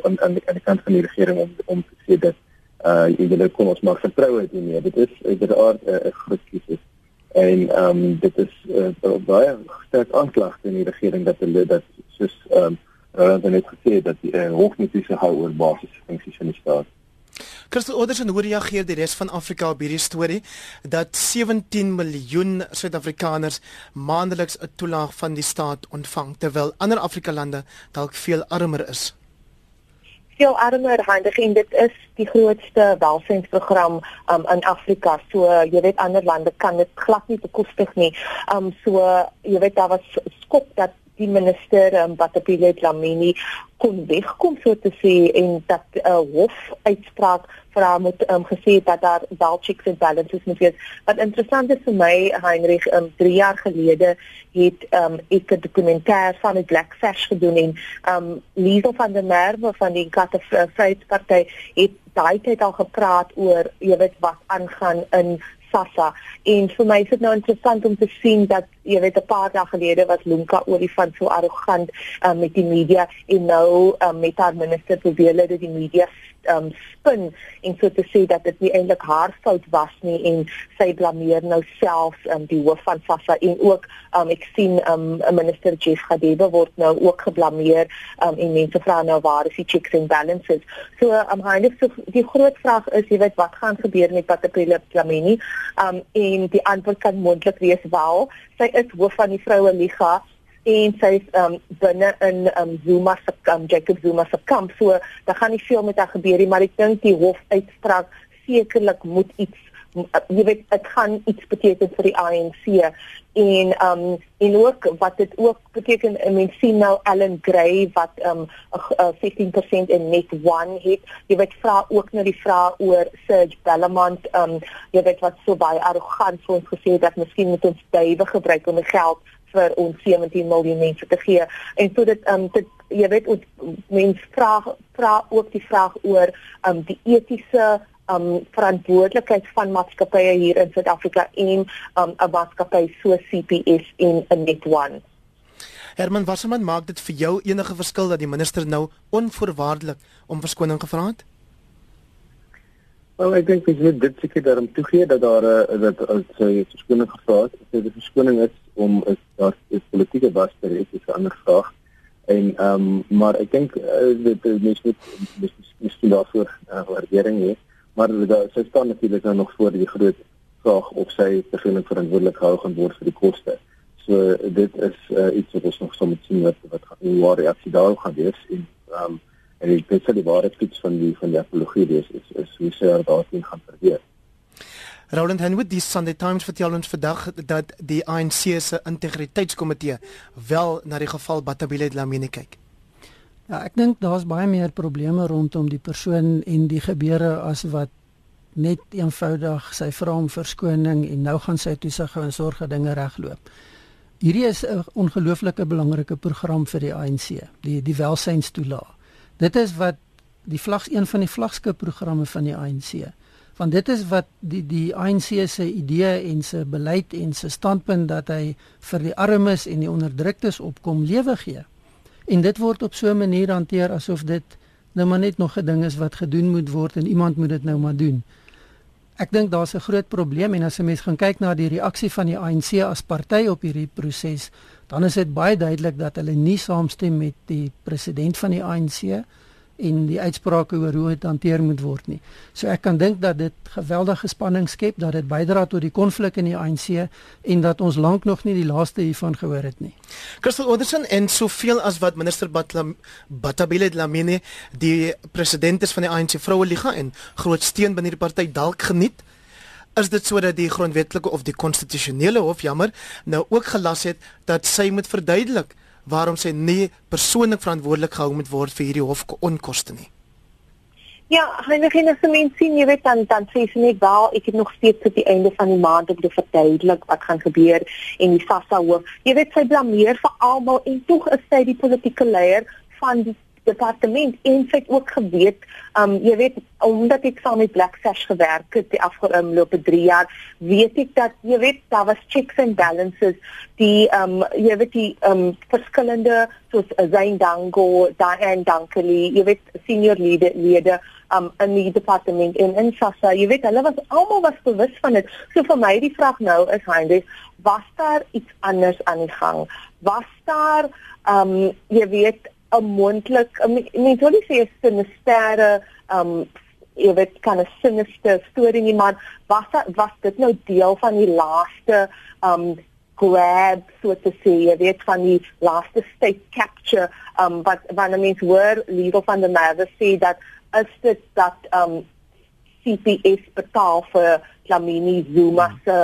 [0.04, 2.38] aan aan die kant van die regering om om te sê dat
[2.86, 4.82] uh jy weet kom ons maar vertrou dit nie.
[4.82, 6.84] Dit is uiteraard 'n uh, groot krisis
[7.32, 11.84] en ehm um, dit is uh, baie sterk aanklag teen die regering dat hulle dat
[12.18, 12.78] soos ehm um,
[13.18, 16.86] hulle het net gesê dat die uh, hoogmetiese hou oor basiese funksies in die staat.
[17.70, 20.40] Christel Oderson hoe reageer die res van Afrika op hierdie storie
[20.88, 23.60] dat 17 miljoen Suid-Afrikaners
[23.94, 29.17] maandeliks 'n toelaag van die staat ontvang terwyl ander Afrika lande dalk veel armer is?
[30.38, 34.00] Veel armer handig en dit is die grootste welsynsprogram
[34.32, 35.18] um, in Afrika.
[35.32, 38.14] So jy weet ander lande kan dit glad nie bekostig nie.
[38.54, 39.02] Um so
[39.42, 43.34] jy weet daar was skop dat die minister um, Batapile Dlamini
[43.78, 48.46] kon wegkom so te sê en dat 'n uh, hof uitspraak vir haar moet um,
[48.46, 50.74] gesê dat daar wel checks and balances moet wees.
[51.06, 54.16] Wat interessant is vir my Heinrich, um, 3 jaar gelede
[54.54, 57.72] het um, ek 'n dokumentêr van die Black Sash gedoen en
[58.16, 63.70] um Liesel van der Merwe van die Katte Vryheidsparty het daai tyd al gepraat oor
[63.78, 65.38] jy weet wat aangaan in
[65.78, 66.14] Sassa
[66.56, 69.52] en vir my is dit nou interessant om te sien dat jy weet 'n paar
[69.54, 71.92] dae gelede was Lunka Olifant so arrogant
[72.26, 76.08] um, met die media en nou um, met haar minister probeer hulle dit die media
[76.52, 77.28] um, spin
[77.62, 80.44] en so te sê dat dit nie eintlik haar fout was nie en
[80.78, 85.08] sy blameer nou self um, die hoof van Sassa en ook um, ek sien um,
[85.40, 87.92] minister Jeff Gadebe word nou ook geblameer
[88.26, 90.64] um, en mense vra nou waar is die checks and balances.
[91.02, 94.82] So um, eintlik so die groot vraag is jy weet wat gaan gebeur met Patapile
[94.94, 95.38] Dlamini
[95.84, 100.18] um, en die antwoord kan moontlik wees wel sy is hoof van die vroue liga
[100.68, 104.74] en sy is um binne in um Zuma se um, Jacob Zuma se kamp.
[104.80, 108.12] So daar gaan nie veel met haar gebeur nie maar ek dink die hof uitspraak
[108.46, 109.64] sekerlik moet iets
[110.30, 112.66] jy weet dit gaan iets beteken vir die ANC
[113.38, 114.04] en um
[114.38, 119.94] en ook wat dit ook beteken mens sien nou Ellen Gray wat um uh, 15%
[119.94, 121.02] in net 1 het.
[121.28, 124.60] Jy weet vra ook nou die vraag oor Serge Bellamont um
[124.92, 128.68] jy weet wat so baie arrogant vir ons gesê dat miskien moet ons duiwe gebruik
[128.68, 131.46] om die geld vir ons 17 miljoen mense te gee.
[131.76, 133.44] En so dit um dit jy weet ons
[133.88, 134.64] mense vra
[134.96, 136.32] vra ook die vraag oor
[136.70, 137.80] um die etiese
[138.12, 144.46] um verantwoordelikheid van maatskappye hier in Suid-Afrika en um 'n maatskappy so CPS en 'n
[144.46, 145.02] Net1.
[145.96, 150.80] Herman Wasserman maak dit vir jou enige verskil dat die minister nou onvoorwaardelik om verskoning
[150.80, 151.24] gevra het?
[153.18, 156.24] Wel, ek dink jy moet dit seker daarom toegee dat daar 'n uh, dat as
[156.38, 160.90] jy verskoning gevra het, dat die verskoning is om is daar is politieke baster is,
[160.92, 161.74] is 'n ander vraag.
[162.26, 164.96] En ehm um, maar ek dink uh, dit is mens moet
[165.78, 167.54] miskien daarvoor uh, waardering hê,
[167.94, 170.20] maar daar sy staan natuurlik nou nog voor die groot
[170.62, 173.58] vraag of sy persoonlik verantwoordelik gehou gaan word vir die koste.
[174.06, 177.40] So dit is uh, iets wat ons nog sal moet sien wat wat hoe waar
[177.40, 179.20] reaksie daarop gaan wees en ehm um,
[179.58, 182.72] en dink dat die ware toets van die van die apologie is is, is hoe
[182.72, 184.02] se daarin gaan verweer.
[185.10, 189.96] Roland Henwood die Sunday Times vertel ons vandag dat die ANC se integriteitskomitee
[190.50, 192.58] wel na die geval Batabile Dlamini kyk.
[193.48, 197.94] Ja, ek dink daar's baie meer probleme rondom die persoon en die gebeure as wat
[198.60, 202.92] net eenvoudig sy vra om verskoning en nou gaan sy toesig en sorg dat dinge
[202.98, 203.52] regloop.
[204.20, 208.92] Hierdie is 'n ongelooflike belangrike program vir die ANC, die die welsynstoelaag.
[209.38, 209.96] Dit is wat
[210.44, 213.14] die vlags een van die vlaggenskap programme van die ANC.
[213.58, 218.08] Want dit is wat die die ANC se idee en se beleid en se standpunt
[218.08, 218.56] dat hy
[218.92, 221.64] vir die armes en die onderdruktes opkom lewe gee.
[222.28, 224.58] En dit word op so 'n manier hanteer asof dit
[224.92, 227.64] nou maar net nog 'n ding is wat gedoen moet word en iemand moet dit
[227.64, 228.24] nou maar doen.
[229.16, 232.12] Ek dink daar's 'n groot probleem en as 'n mens gaan kyk na die reaksie
[232.12, 234.52] van die ANC as party op hierdie proses,
[234.88, 239.24] dan is dit baie duidelik dat hulle nie saamstem met die president van die ANC
[239.78, 242.20] en die uitsprake oor hoe dit hanteer moet word nie.
[242.58, 246.40] So ek kan dink dat dit geweldige spanning skep, dat dit bydra tot die konflik
[246.42, 249.94] in die ANC en dat ons lank nog nie die laaste hiervan gehoor het nie.
[250.42, 254.42] Crystal Anderson en soveel as wat minister Batabile Dlamini
[254.78, 258.90] die president is van die ANC Vroue Liga en groot steun binne die party dalk
[258.90, 259.26] geniet
[259.98, 262.94] is dit sodat die grondwetlike of die konstitusionele hof jammer
[263.26, 265.74] nou ook gelas het dat sy moet verduidelik
[266.10, 270.10] waarom sy nie persoonlik verantwoordelik gehou moet word vir hierdie hof onkoste nie.
[271.28, 274.46] Ja, hulle gaan as mens sien jy weet dan dan sê sy net wel ek
[274.48, 277.84] het nog steeds tot die einde van die maand om te verduidelik wat gaan gebeur
[278.24, 279.10] en die SASSA hoof.
[279.28, 282.64] Jy weet sy blameer vir almal en tog is sy die politieke leier
[283.02, 283.36] van die
[283.68, 285.66] departement en sy het ook geweet,
[286.00, 290.30] um jy weet omdat ek saam met Blacksash gewerk het die afgelope 3 jaar,
[290.64, 293.36] weet ek dat jy weet daar was checks and balances
[293.82, 300.20] die um jy weet die um verskillende soos Zain Dango, Diane Dankeli, jy weet senior
[300.20, 301.00] leader lede
[301.36, 305.18] um in die departement en in SASSA, jy weet hulle was almal was bewus van
[305.20, 305.32] dit.
[305.54, 307.28] So vir my die vraag nou is Heinrich,
[307.66, 309.66] was daar iets anders aan die gang?
[310.08, 310.90] Was daar
[311.28, 315.82] um jy weet 'n moontlik mens wil nie sê 'n sinistere
[316.18, 316.32] um
[316.96, 319.16] jy weet kan 'n sinister storie nie maar
[319.48, 322.10] was was dit nou deel van die laaste
[322.44, 322.76] um
[323.16, 328.40] grab so te sê jy weet van die laaste state capture um wat wanneer mens
[328.40, 330.38] hoor legal van the matter sê dat
[330.82, 332.06] is dit dat um
[332.84, 335.98] CPS betaal vir Lamini Zuma se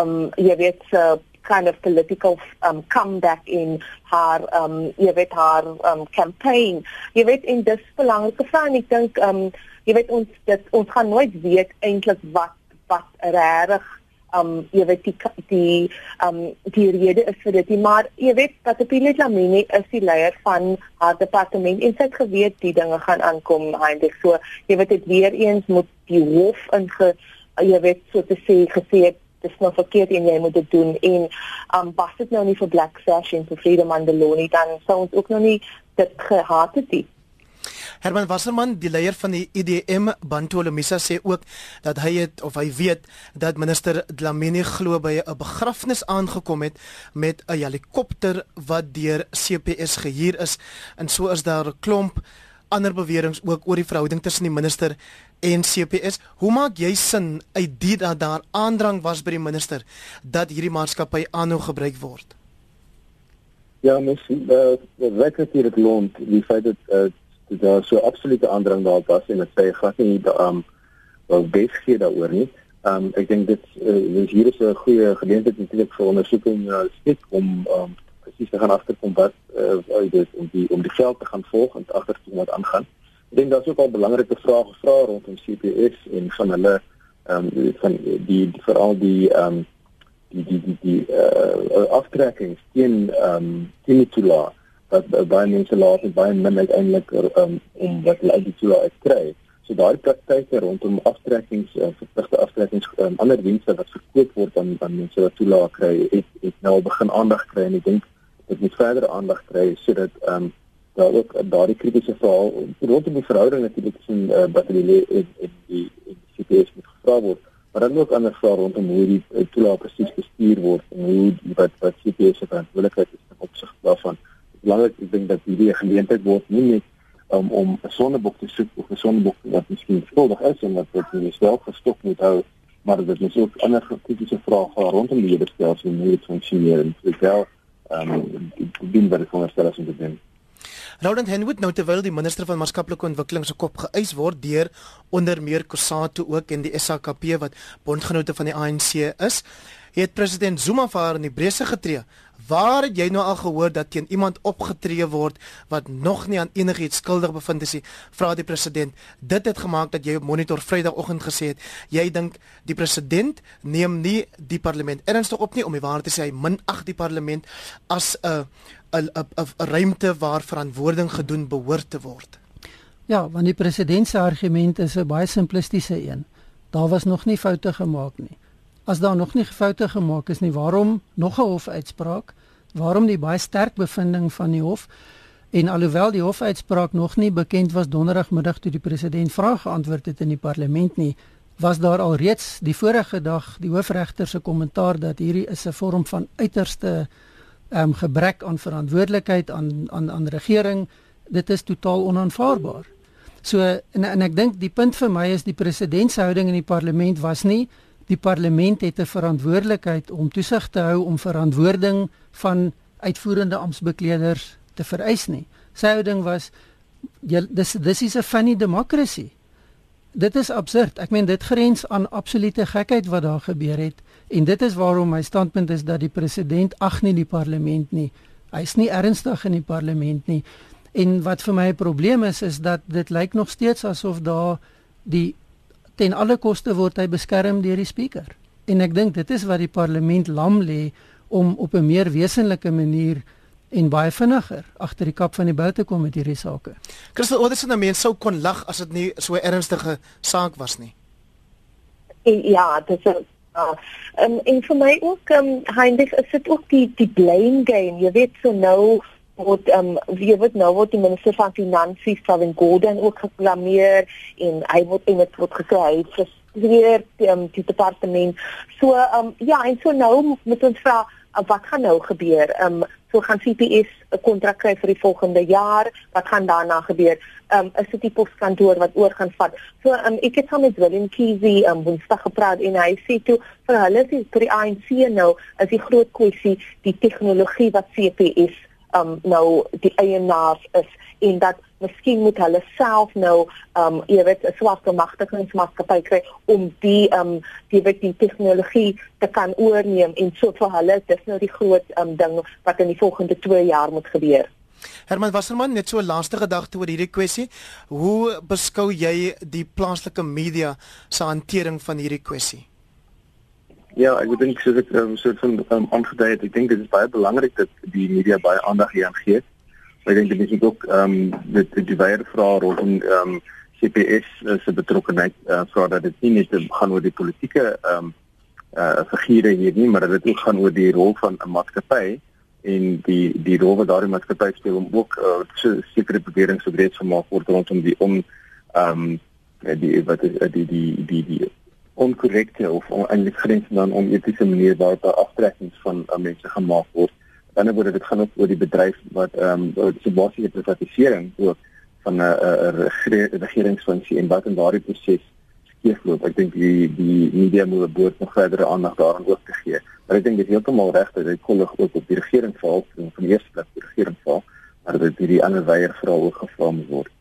[0.00, 1.20] um jy weet se
[1.52, 3.78] kind of political um comeback in
[4.12, 6.82] haar um jy weet haar um campaign.
[7.18, 9.48] Jy weet in dis belangrike vraag ek dink um
[9.88, 12.56] jy weet ons dit ons gaan nooit weet eintlik wat
[12.90, 13.86] wat regtig
[14.38, 15.14] um jy weet die
[15.50, 15.90] die
[16.26, 16.38] um
[16.76, 20.76] die rede is vir dit maar jy weet dat Pile Lamini is die leier van
[21.02, 24.38] haar departement en sy het geweet die dinge gaan aankom eintlik so
[24.70, 27.12] jy weet dit weer eens moet die hof inge
[27.70, 30.96] jy weet so te sê gesê het dis nou verkeerd en jy moet dit doen
[31.00, 31.28] en
[31.78, 35.12] um was dit nou nie vir Black Sash en vir Freedom Mandaloni dan sou ons
[35.12, 35.58] ook nog nie
[36.00, 37.06] dit gehad het nie.
[38.00, 41.42] Herman Wasserman, die leier van die IDM Bantolomisa sê ook
[41.84, 43.04] dat hy het of hy weet
[43.36, 46.78] dat minister Dlamini glo by 'n begrafnis aangekom het
[47.12, 50.56] met 'n helikopter wat deur CPS gehuur is
[50.96, 52.20] en so is daar 'n klomp
[52.68, 54.96] ander beweringe ook oor die verhouding tussen die minister
[55.40, 56.20] en CPS.
[56.36, 59.84] Hoe maak jy sin uit dit dat daar aandrang was by die minister
[60.22, 62.36] dat hierdie maatskappy aanhou gebruik word?
[63.80, 67.08] Ja, mens uh, weet dat dit loont die feit dat uh,
[67.48, 70.64] daar so absolute aandrang daar was en dit sê glad nie um
[71.26, 72.48] wel besig daaroor nie.
[72.82, 77.18] Um ek dink dit uh, hier is 'n goeie geleentheid natuurlik vir ondersoeking uh, steek
[77.28, 81.18] om um presies te gaan agterkom wat uh, uit dit om die om die veld
[81.18, 82.86] te gaan volg en agterkom wat aangaan.
[83.30, 86.80] Ek dink daar's ook al belangrike vrae gevra rondom CPS en van hulle
[87.30, 89.66] ehm um, van die, veral die ehm um,
[90.30, 93.52] die die die die uh, aftrekkings teen ehm um,
[93.86, 94.56] teen die toelaat
[94.90, 98.56] wat uh, baie mense laat en baie min uiteindelik um, om wat hulle uit die
[98.62, 99.34] toelaat uitkry.
[99.62, 104.74] So daai praktyke rondom aftrekkings uh, verpligte aftrekkings um, ander dienste wat verkoop word aan
[104.80, 108.10] aan mense wat toelaat kry, het het nou begin aandag kry en ek dink
[108.50, 110.56] dit moet verder aandag kry sodat ehm um,
[111.00, 112.50] daar ook daardie kritiese verhaal
[112.92, 117.16] rondom die verhouding natuurlik tussen uh, Batelile en, en die en die CPS moet gevra
[117.26, 121.04] word maar dan ook ander vrae rondom hoe die uh, toelaat presies bestuur word en
[121.08, 124.22] hoe wat wat CPS se verantwoordelikheid is in opsig daarvan
[124.60, 126.88] belangrik ek dink dat hierdie geleentheid word nie net
[127.36, 130.90] um, om 'n sondeboek te soek of 'n sondeboek wat miskien skuldig is en wat
[130.92, 132.40] dit nie self gestop moet hou
[132.82, 136.80] maar dit is ook ander kritiese vrae rondom die hele stelsel en hoe dit funksioneer
[136.84, 137.46] en ek wel
[137.90, 140.18] ehm um, die ding wat ek veronderstel is om te doen.
[141.00, 144.70] Roland Henwood nou terwyl die minister van maatskaplike ontwikkeling se kop geëis word deur
[145.10, 149.42] onder meer Kusatu ook en die SAKP wat bondgenote van die ANC is,
[149.96, 152.04] het president Zuma vir haar in die brese getree.
[152.50, 155.36] Waar het jy nou al gehoor dat teen iemand opgetree word
[155.70, 157.82] wat nog nie aan enigiets skuldig bevind is nie?
[158.16, 158.94] Vra die president.
[159.20, 161.62] Dit het gemaak dat jy op monitor Vrydagoggend gesê het
[161.94, 166.14] jy dink die president neem nie die parlement ernstig op nie om die waarheid te
[166.14, 167.46] sê hy minag die parlement
[167.88, 168.46] as 'n
[168.90, 172.38] 'n 'n ruimte waar verantwoording gedoen behoort te word.
[173.10, 176.24] Ja, want die president se argument is 'n baie simplistiese een.
[176.70, 178.38] Daar was nog nie foute gemaak nie.
[178.84, 182.34] As daar nog nie foute gemaak is nie, waarom nog 'n hofuitspraak?
[182.74, 184.88] Waarom die baie sterk bevinding van die hof?
[185.50, 190.20] En alhoewel die hofuitspraak nog nie bekend was donderdagmiddag toe die president vrae geantwoord het
[190.20, 191.16] in die parlement nie,
[191.56, 195.72] was daar al reeds die vorige dag die hoofregter se kommentaar dat hierdie is 'n
[195.72, 197.06] vorm van uiterste ehm
[197.70, 200.88] um, gebrek aan verantwoordelikheid aan aan aan regering.
[201.28, 202.86] Dit is totaal onaanvaarbaar.
[203.42, 206.58] So en, en ek dink die punt vir my is die president se houding in
[206.58, 207.68] die parlement was nie
[208.10, 214.84] die parlement het 'n verantwoordelikheid om toesig te hou om verantwoording van uitvoerende amptbekleders te
[214.84, 215.46] vereis nie.
[215.72, 216.50] Sy houding was
[217.20, 219.30] dis dis is 'n funny democracy.
[220.12, 220.98] Dit is absurd.
[220.98, 225.08] Ek meen dit grens aan absolute gekheid wat daar gebeur het en dit is waarom
[225.10, 228.10] my standpunt is dat die president ag nie die parlement nie.
[228.54, 230.42] Hy's nie ernstig in die parlement nie.
[230.92, 234.58] En wat vir my 'n probleem is is dat dit lyk nog steeds asof daar
[235.02, 235.34] die
[235.94, 238.36] ten alle koste word hy beskerm deur die spreker.
[238.66, 240.92] En ek dink dit is wat die parlement lam lê
[241.28, 243.22] om op 'n meer wesenlike manier
[243.68, 246.74] en baie vinniger agter die kap van die bou te kom met hierdie sake.
[247.14, 250.78] Christel Oderson nou mens sou kon lag as dit nie so 'n ernstige saak was
[250.78, 250.94] nie.
[252.24, 253.24] Ja, dit is
[253.56, 253.74] uh,
[254.24, 257.98] um, en vir my ook um, Heinrich is dit ook die die blame game.
[258.02, 259.00] Jy weet so nou
[259.40, 264.08] word ehm um, wie word nou word die minister van finansies Kevin Gordon ook geblameer
[264.38, 268.44] en hy word en dit word gesê hy frustreer um, die departement.
[268.80, 272.48] So ehm um, ja, en so nou moet ons vra wat gaan nou gebeur?
[272.50, 275.90] Ehm um, so gaan CPS 'n kontrak kry vir die volgende jaar.
[276.12, 277.18] Wat gaan daarna gebeur?
[277.48, 279.54] Ehm um, is dit die poskantoor wat oor gaan vat?
[279.82, 282.98] So ehm um, ek het saam met Willem Kiesy ehm um, Woensdag gepraat en hy
[283.06, 287.70] sê toe vir hulle is vir die ANC nou is die groot kwessie die tegnologie
[287.70, 290.88] wat CPS um nou die eienaars is
[291.20, 293.46] en dat miskien moet hulle self nou
[293.80, 299.26] um jy weet 'n swart magtigingsmaatskappy kry om die um die weet die tegnologie te
[299.26, 303.00] kan oorneem en so vir hulle dis nou die groot um ding wat in die
[303.02, 304.48] volgende 2 jaar moet gebeur.
[305.06, 307.48] Herman Wasserman net so 'n laaste gedagte oor hierdie kwessie.
[307.88, 310.76] Hoe beskou jy die plaaslike media
[311.08, 312.69] se hantering van hierdie kwessie?
[313.98, 316.90] Ja, ek dink soos ek um, soort van um, aangedui het, ek dink dit is
[316.92, 319.40] baie belangrik dat die media baie aandag hieraan gee.
[320.06, 323.40] Ek dink dit is ook ehm um, dit die baie vrae rondom ehm um,
[323.80, 328.10] CPS uh, se betrokkeheid uh, vra dat dit nie net gaan oor die politieke ehm
[328.10, 328.14] um,
[328.78, 332.20] uh figure hier nie, maar dit ook gaan oor die rol van 'n maatskappy
[332.62, 336.94] en die die rol wat daardie maatskappy speel om ook uh, sekere beweringe te breed
[336.94, 338.22] gemaak word rondom die om
[338.72, 339.20] ehm um,
[339.80, 341.50] die wat is die die die die
[342.00, 346.86] onkorrekte of eintlik grens dan om etiese manier waarop daar aftrekkings van uh, mense gemaak
[346.92, 347.12] word.
[347.52, 351.58] Dan word dit gaan ook oor die bedryf wat ehm um, die basiese privatisering ook
[352.04, 355.24] van 'n uh, uh, regeringsfunksie en wat in daardie proses
[355.80, 356.24] skeefloop.
[356.24, 359.80] Ek dink die die media moet behoort nog verdere aandag daaraan ook te gee.
[360.06, 362.86] Maar ek dink dit is heeltemal reg dat dit kollig ook op die regering val
[362.96, 364.42] van die eerste plek die regering val,
[364.82, 367.12] maar dat dit hierdie ander weier vra ook gevra word.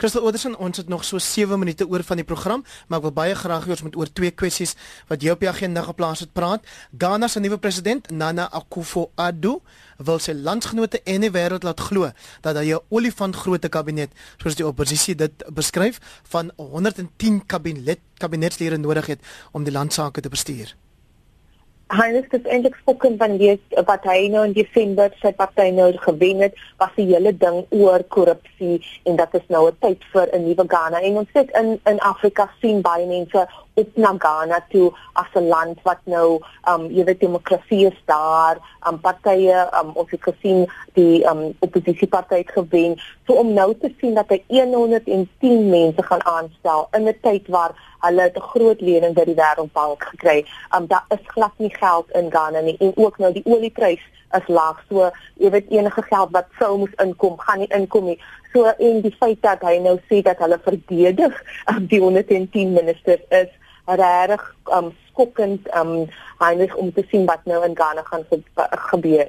[0.00, 3.12] Christel Oderson, ons het nog so 7 minute oor van die program, maar ek wil
[3.18, 4.72] baie graag hê ons moet oor twee kwessies
[5.10, 6.64] wat jy op die agenda geplaas het praat.
[6.96, 9.58] Ghana se nuwe president, Nana Akufo-Addo,
[10.00, 12.08] wil sy landsgenote en die wêreld laat glo
[12.40, 14.10] dat hy 'n olifantgrootte kabinet,
[14.40, 16.00] soos die oppositie dit beskryf,
[16.32, 19.20] van 110 kabinet kabinetslede nodig het
[19.52, 20.76] om die land sake te bestuur.
[21.90, 26.44] Heinrich het eintlik spoken van die wat hy nou in Desember sy party nou gewen
[26.44, 28.76] het, was die hele ding oor korrupsie
[29.10, 31.00] en dat is nou 'n tyd vir 'n nuwe Ghana.
[31.00, 35.48] En ons sit in in Afrika sien baie mense op na Ghana toe as 'n
[35.48, 36.38] land wat nou
[36.70, 38.56] um jy weet demokrasie is daar,
[38.88, 43.00] um partye um ons het gesien die um oppositieparty het gewen.
[43.26, 47.74] So om nou te sien dat hy 110 mense gaan aanstel in 'n tyd waar
[48.00, 50.44] hulle het 'n groot lening by die Wêreldbank gekry.
[50.76, 54.02] Um daar is glad nie geld in Ghana nie en ook nou die olieprys
[54.38, 54.82] is laag.
[54.88, 58.18] So jy weet enige geld wat sou moes inkom, gaan nie inkom nie.
[58.52, 63.22] So en die feit dat hy nou sê dat hulle verdedig um, die 110 ministers
[63.28, 63.50] is
[63.84, 66.08] regtig um skokkend um
[66.38, 68.24] heilig om te sien wat nou in Ghana gaan
[68.90, 69.28] gebeur.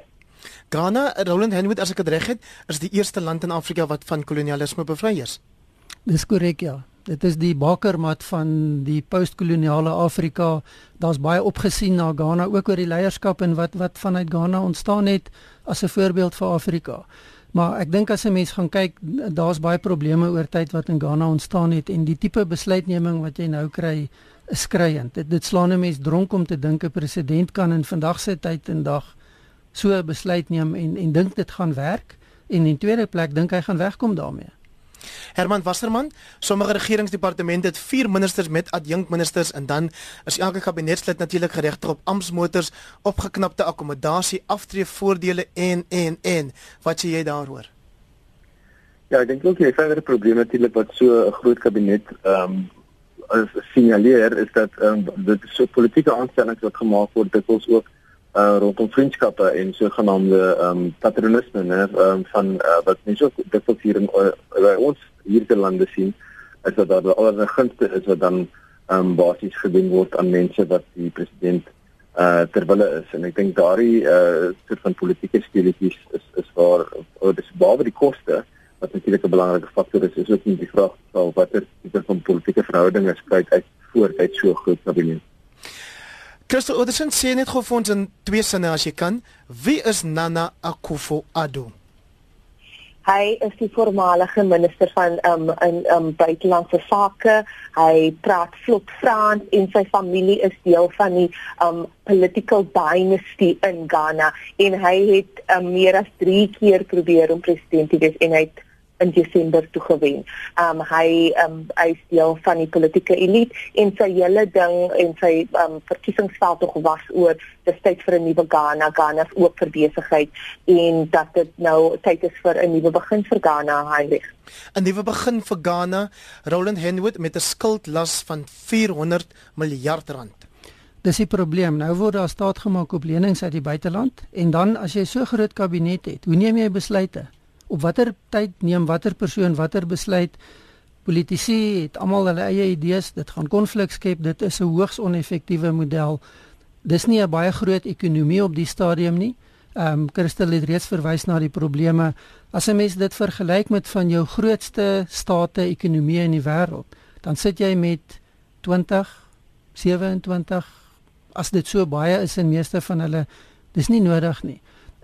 [0.68, 4.04] Ghana, Roland Henwood as ek dit reg het, is die eerste land in Afrika wat
[4.08, 5.40] van kolonialisme bevry is.
[6.08, 6.80] Dis korrek ja.
[7.02, 8.50] Dit is die bakermat van
[8.86, 10.60] die postkoloniale Afrika.
[11.02, 15.06] Daar's baie opgesien na Ghana ook oor die leierskap en wat wat vanuit Ghana ontstaan
[15.10, 15.30] het
[15.64, 17.04] as 'n voorbeeld vir Afrika.
[17.50, 18.98] Maar ek dink as 'n mens gaan kyk,
[19.34, 23.36] daar's baie probleme oor tyd wat in Ghana ontstaan het en die tipe besluitneming wat
[23.36, 24.08] jy nou kry
[24.46, 25.14] is skreiend.
[25.14, 28.38] Dit dit slaan 'n mens dronk om te dink 'n president kan in vandag se
[28.38, 29.16] tyd en dag
[29.72, 33.50] so 'n besluit neem en en dink dit gaan werk en in tweede plek dink
[33.50, 34.52] hy gaan wegkom daarmee.
[35.32, 39.90] Herman Wasserman, sommige regeringsdepartemente het 4 ministers met adjunkministers en dan
[40.24, 42.70] is elke kabinetslid natuurlik geregtig op amptmotors,
[43.02, 46.52] opgeknapte akkommodasie, aftreevoordele en en en.
[46.82, 47.70] Wat sê jy daaroor?
[49.08, 52.64] Ja, ek dink ook jy het verdere probleme natuurlik wat so 'n groot kabinet ehm
[53.32, 57.68] um, signaleer is dat ehm um, dit so politieke aanstellings wat gemaak word dit ons
[57.68, 57.88] ook
[58.34, 63.62] uh rondom vriendskappe en sogenaamde ehm um, patronisme ehm um, van uh, wat mense ook
[63.66, 66.14] ook hier in uh, by ons hierdie lande sien
[66.64, 68.48] is dat daar allerlei gunste is wat dan
[68.86, 71.68] ehm um, basies gedoen word aan mense wat die president
[72.18, 73.12] uh terwille is.
[73.16, 76.84] En ek dink daardie uh soort van politieke speletjies is is waar
[77.20, 78.44] oh, dis behalwe die koste
[78.78, 82.22] wat natuurlik 'n belangrike faktor is is ook nie die vraag sal watter tipe van
[82.28, 85.31] politieke verhoudinge skryf uit voort uit so groot kabinet
[86.52, 89.22] Christo Oderson sê net gou vir ons in twee sinne as jy kan
[89.64, 91.70] wie is Nana Akufo-Addo
[93.08, 97.38] Hy is die voormalige minister van um in um buitelandse sake.
[97.78, 101.30] Hy praat vlot Frans en sy familie is deel van die
[101.64, 104.28] um political dynasty in Ghana
[104.66, 108.44] en hy het um, meer as 3 keer probeer om president te wees en hy
[108.44, 108.62] het
[109.02, 110.22] in Desember toe gewen.
[110.60, 115.16] Um hy um hy is deel van die politieke elite en sy hele ding en
[115.20, 115.32] sy
[115.64, 117.36] um verkiesingsveld tog was oor
[117.66, 120.30] dis tyd vir 'n nuwe Ghana, Ghana se oop vir besigheid
[120.66, 124.28] en dat dit nou tyd is vir 'n nuwe begin vir Ghana, Heinrich.
[124.74, 126.10] 'n Nuwe begin vir Ghana,
[126.44, 130.38] Roland Henwood met 'n skuldlas van 400 miljard rand.
[131.02, 131.76] Dis die probleem.
[131.76, 135.24] Nou word daar staat gemaak op lenings uit die buiteland en dan as jy so
[135.24, 137.26] groot kabinet het, hoe neem jy besluite?
[137.72, 140.36] Op watter tyd neem watter persoon watter besluit.
[141.02, 145.72] Politici het almal hulle eie idees dit gaan konflik skep dit is 'n hoogs oneffektiewe
[145.72, 146.20] model.
[146.82, 149.34] Dis nie 'n baie groot ekonomie op die stadium nie.
[149.74, 152.14] Ehm um, Christel het reeds verwys na die probleme.
[152.52, 156.86] As 'n mens dit vergelyk met van jou grootste state ekonomie in die wêreld
[157.22, 158.20] dan sit jy met
[158.66, 159.10] 20
[159.78, 160.66] 27
[161.38, 163.24] as dit so baie is in meeste van hulle
[163.76, 164.58] dis nie nodig nie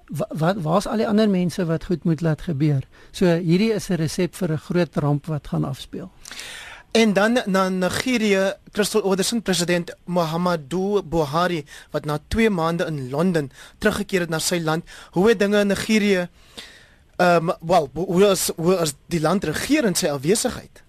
[0.09, 2.83] wat waar's al die ander mense wat goed moet laat gebeur.
[3.11, 6.11] So hierdie is 'n resep vir 'n groot ramp wat gaan afspeel.
[6.91, 13.51] En dan na Nigerië, Crystal Oderson president Muhammadu Buhari wat na 2 maande in Londen
[13.79, 14.85] teruggekeer het na sy land.
[15.11, 16.29] Hoe het dinge in Nigerië
[17.17, 20.83] ehm um, wel, hoe is hoe is die land regeer in sy afwesigheid?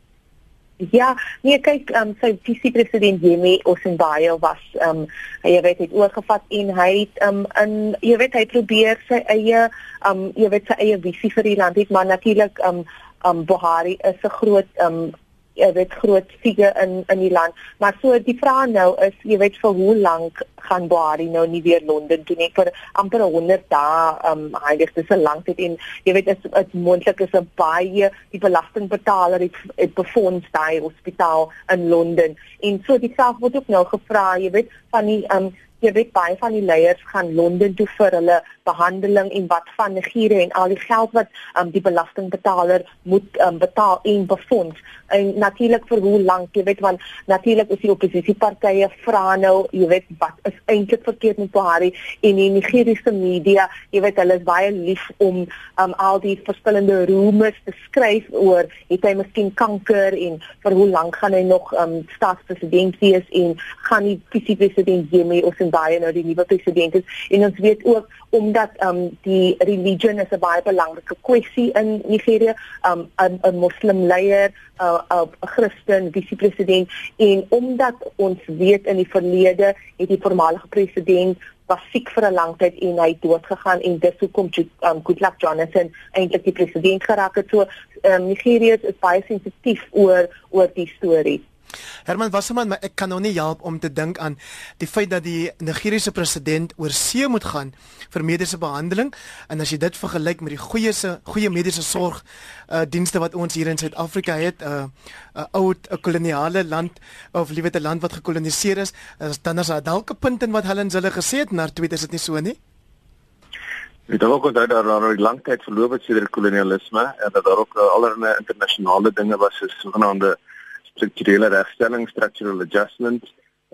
[0.80, 1.10] Ja,
[1.44, 5.02] nee kyk, um, sy visie-president Yemi Osinbajo was um
[5.44, 9.66] jy weet het oorgevat en hy het um in jy weet hy probeer sy eie
[10.08, 12.86] um jy weet sy eie visie vir die land hê, maar natuurlik um
[13.28, 15.12] um Buhari is 'n groot um
[15.60, 17.54] jy weet groot figure in in die land.
[17.84, 21.62] Maar so die vraag nou is, jy weet vir hoe lank gaan Buhari nou nie
[21.62, 24.32] weer Londen toe nie vir amper 100 dae.
[24.32, 27.50] Um hy het dis 'n lang tyd en jy weet is dit moontlik is 'n
[27.56, 32.38] baie die belastingbetaler het, het befonds daai hospitaal in Londen.
[32.62, 36.12] En so die saak word ook nou gevra, jy weet van die um jy weet
[36.16, 38.38] baie van die leiers gaan Londen toe vir hulle
[38.68, 43.60] behandeling en wat van Nigerië en al die geld wat um, die belastingbetaler moet um,
[43.62, 44.82] betaal en befonds
[45.16, 49.88] en natuurlik vir hoe lank jy weet want natuurlik is die oppositiepartye vra nou jy
[49.94, 54.46] weet wat is eintlik verkeerd met Buhari en die Nigeriese media jy weet hulle is
[54.48, 55.46] baie lief om
[55.80, 60.90] um, al die verskillende rumors te skryf oor het hy miskien kanker en vir hoe
[60.90, 63.56] lank gaan hy nog um, staatspresident wees en
[63.88, 67.20] gaan die vice-president Jimmy of baie nou die nuwe president is.
[67.30, 72.54] En ons weet ook omdat um die religion is 'n baie belangrike kwessie in Nigerië
[72.90, 78.96] um 'n 'n moslim leier 'n uh, 'n Christen vice-president en omdat ons weet in
[78.96, 81.38] die verlede het die voormalige president
[81.68, 84.50] was siek vir 'n lang tyd en hy het dood gegaan en dis hoekom
[84.88, 87.50] um, Goodluck Jonathan eintlik die president geraak het.
[87.50, 87.68] So
[88.04, 91.42] um, Nigerië is baie sensitief oor oor die storie
[92.06, 94.38] Herman Wasserman, maar ek kan nou nie help om te dink aan
[94.82, 97.74] die feit dat die Nigeriese president oor see moet gaan
[98.10, 99.14] vir mediese behandeling
[99.50, 102.24] en as jy dit vergelyk met die goeie se goeie mediese sorg
[102.70, 106.64] uh dienste wat ons hier in Suid-Afrika het, 'n uh, 'n uh, oud 'n koloniale
[106.64, 107.00] land
[107.34, 110.52] of liewer 'n land wat gekoloniseer is, is dan is daar dalk 'n punt in
[110.52, 112.58] wat hulle in hulle gesê het, maar tweede is dit nie so nie.
[114.10, 117.58] Dit het ook dat daar al lank tyd verloop het sedert kolonialisme en dat daar
[117.58, 120.38] ook uh, allerlei internasionale dinge was soos sogenaamde
[120.96, 123.24] strukturele regstelling structural adjustment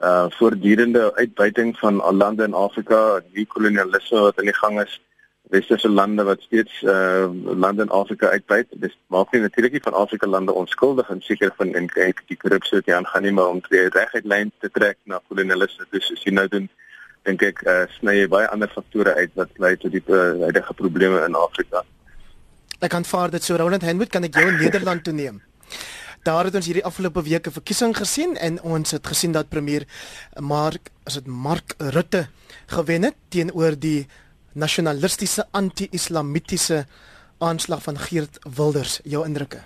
[0.03, 5.01] uh voortdurende uitbuiting van al lande in Afrika die kolonialisme wat aan die gang is
[5.49, 8.67] westerse lande wat steeds uh lande in Afrika uitbuit.
[8.71, 12.37] Dis maak nie natuurlik nie van Afrika lande onskuldig en seker van en kyk die
[12.37, 15.85] korrupsie wat hier aangaan nie maar om twee reguit lyn te trek na kolonialisme.
[15.91, 16.69] Dis jy nou doen
[17.23, 21.23] dink ek uh sny baie ander faktore uit wat lei tot die uh, huidige probleme
[21.25, 21.85] in Afrika.
[22.81, 23.55] Ek kan vaar dit so.
[23.55, 25.41] Roland Henwood kan ek jou in Nederland toe neem
[26.25, 29.85] daar het ons hierdie afgelope week 'n verkiesing gesien en ons het gesien dat premier
[30.39, 32.27] Mark as dit Mark Rutte
[32.65, 34.07] gewen het teenoor die
[34.53, 36.85] nasionalistiese anti-islamitiese
[37.37, 38.99] aanslag van Geert Wilders.
[39.03, 39.59] Jou indrukke?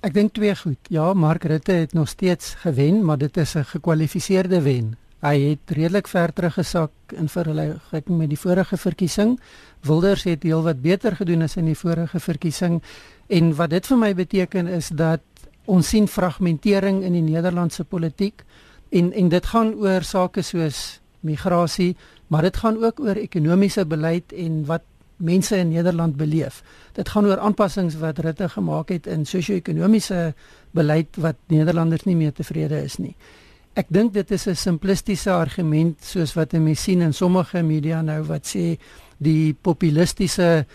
[0.00, 0.78] Ek dink twee goed.
[0.88, 4.96] Ja, Mark Rutte het nog steeds gewen, maar dit is 'n gekwalifiseerde wen.
[5.20, 9.40] Hy het redelik ver teruggesak in vergelyking met die vorige verkiesing.
[9.80, 12.82] Wilders het heelwat beter gedoen as in die vorige verkiesing
[13.28, 15.20] en wat dit vir my beteken is dat
[15.66, 18.44] Ons sien fragmentering in die Nederlandse politiek
[18.90, 21.96] en en dit gaan oor sake soos migrasie,
[22.28, 24.82] maar dit gaan ook oor ekonomiese beleid en wat
[25.16, 26.62] mense in Nederland beleef.
[26.92, 30.32] Dit gaan oor aanpassings wat Rutte gemaak het in sosio-ekonomiese
[30.70, 33.14] beleid wat Nederlanders nie meer tevrede is nie.
[33.78, 38.22] Ek dink dit is 'n simplistiese argument soos wat jy sien in sommige media nou
[38.22, 38.78] wat sê
[39.18, 40.66] die populistiese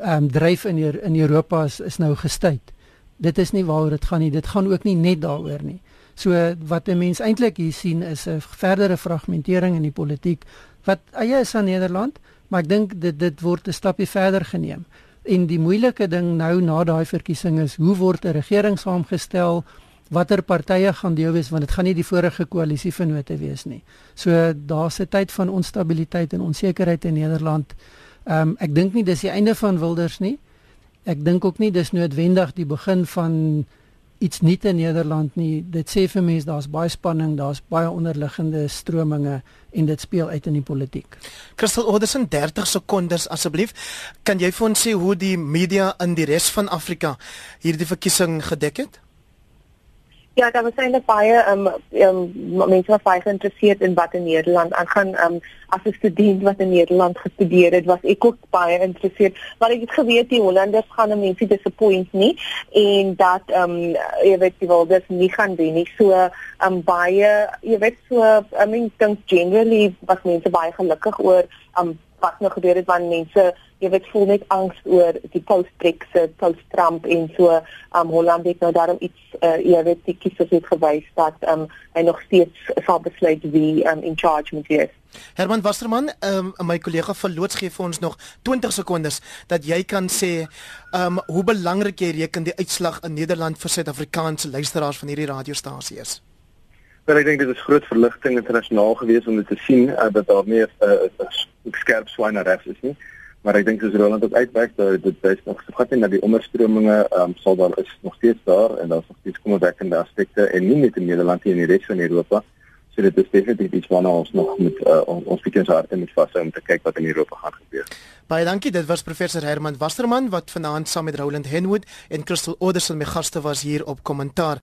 [0.00, 2.72] ehm um, dryf in in Europa is, is nou gestuit.
[3.22, 4.30] Dit is nie waaroor dit gaan nie.
[4.30, 5.80] Dit gaan ook nie net daaroor nie.
[6.14, 10.44] So wat 'n mens eintlik hier sien is 'n verdere fragmentering in die politiek
[10.84, 12.18] wat eie is aan Nederland,
[12.48, 14.84] maar ek dink dit dit word 'n stapie verder geneem.
[15.22, 19.64] En die moeilike ding nou na daai verkiesing is hoe word 'n regering saamgestel?
[20.10, 23.82] Watter partye gaan deel wees want dit gaan nie die vorige koalisievennote wees nie.
[24.14, 27.74] So daar's 'n tyd van onstabiliteit en onsekerheid in Nederland.
[28.24, 30.38] Ehm um, ek dink nie dis die einde van Wilders nie.
[31.04, 33.32] Ek dink ook nie dis noodwendig die begin van
[34.22, 35.64] iets nuut in Nederland nie.
[35.66, 39.40] Dit sê vir mense daar's baie spanning, daar's baie onderliggende strominge
[39.72, 41.18] en dit speel uit in die politiek.
[41.58, 43.74] Christel Oderson 30 sekondes asseblief.
[44.22, 47.16] Kan jy vir ons sê hoe die media in die res van Afrika
[47.64, 49.00] hierdie verkiesing gedek het?
[50.34, 52.20] Ja, daar was eintlik baie um, um,
[52.56, 55.12] mense wat baie geïnteresseerd in wat in Nederland aangaan.
[55.24, 59.36] Um, as 'n student wat in Nederland gestudeer het, was ek ook baie geïnteresseerd.
[59.58, 62.36] Maar ek het geweet die Hollanders gaan mense disappoint nie
[62.72, 63.76] en dat um,
[64.22, 65.88] jy weet die Wilders nie gaan wen nie.
[65.98, 66.28] So
[66.64, 68.22] um, baie jy weet so
[68.62, 71.44] I mean think generally was mense baie gelukkig oor
[71.80, 73.52] um, wat nou gebeur het wanneer mense
[73.82, 77.58] jy weet voel net angs oor die post-Brexit, post-Trump en so
[77.98, 81.66] um Holland het nou daarom iets uh, jy weet die kiesers het gewys dat um
[81.96, 84.92] hy nog steeds sal besluit wie um in charge moet wees.
[85.36, 88.18] Herman Wasserman, um my kollega verloots gee vir ons nog
[88.48, 89.20] 20 sekondes
[89.50, 90.32] dat jy kan sê
[90.96, 95.98] um hoe belangrik jy reken die uitslag in Nederland vir Suid-Afrikaanse luisteraars van hierdie radiostasie
[96.06, 96.20] is.
[97.04, 100.26] Maar ek dink dit is groot verligting internasionaal gewees om dit te sien uh, dat
[100.26, 101.26] daar nie 'n uh, uh,
[101.82, 102.96] skerp swinery is nie.
[103.42, 106.22] Maar ek dink as Roland ook uitwerk dat dit baie nog so gaan na die
[106.22, 110.68] onderstrominge um, sal daar is nog steeds daar en daar's nog steeds kommerwekkende aspekte en
[110.68, 112.42] nie net in Nederland nie in die res van Europa.
[112.94, 116.12] So dit is definitief iets waarna ons nog moet uh, ons bietjie so hard moet
[116.14, 117.86] vashou om te kyk wat in Europa gaan gebeur.
[118.28, 122.56] Baie dankie dit was professor Herman Wasserman wat vanaand saam met Roland Henwood en Crystal
[122.58, 124.60] Oderson my gaste was hier op kommentaar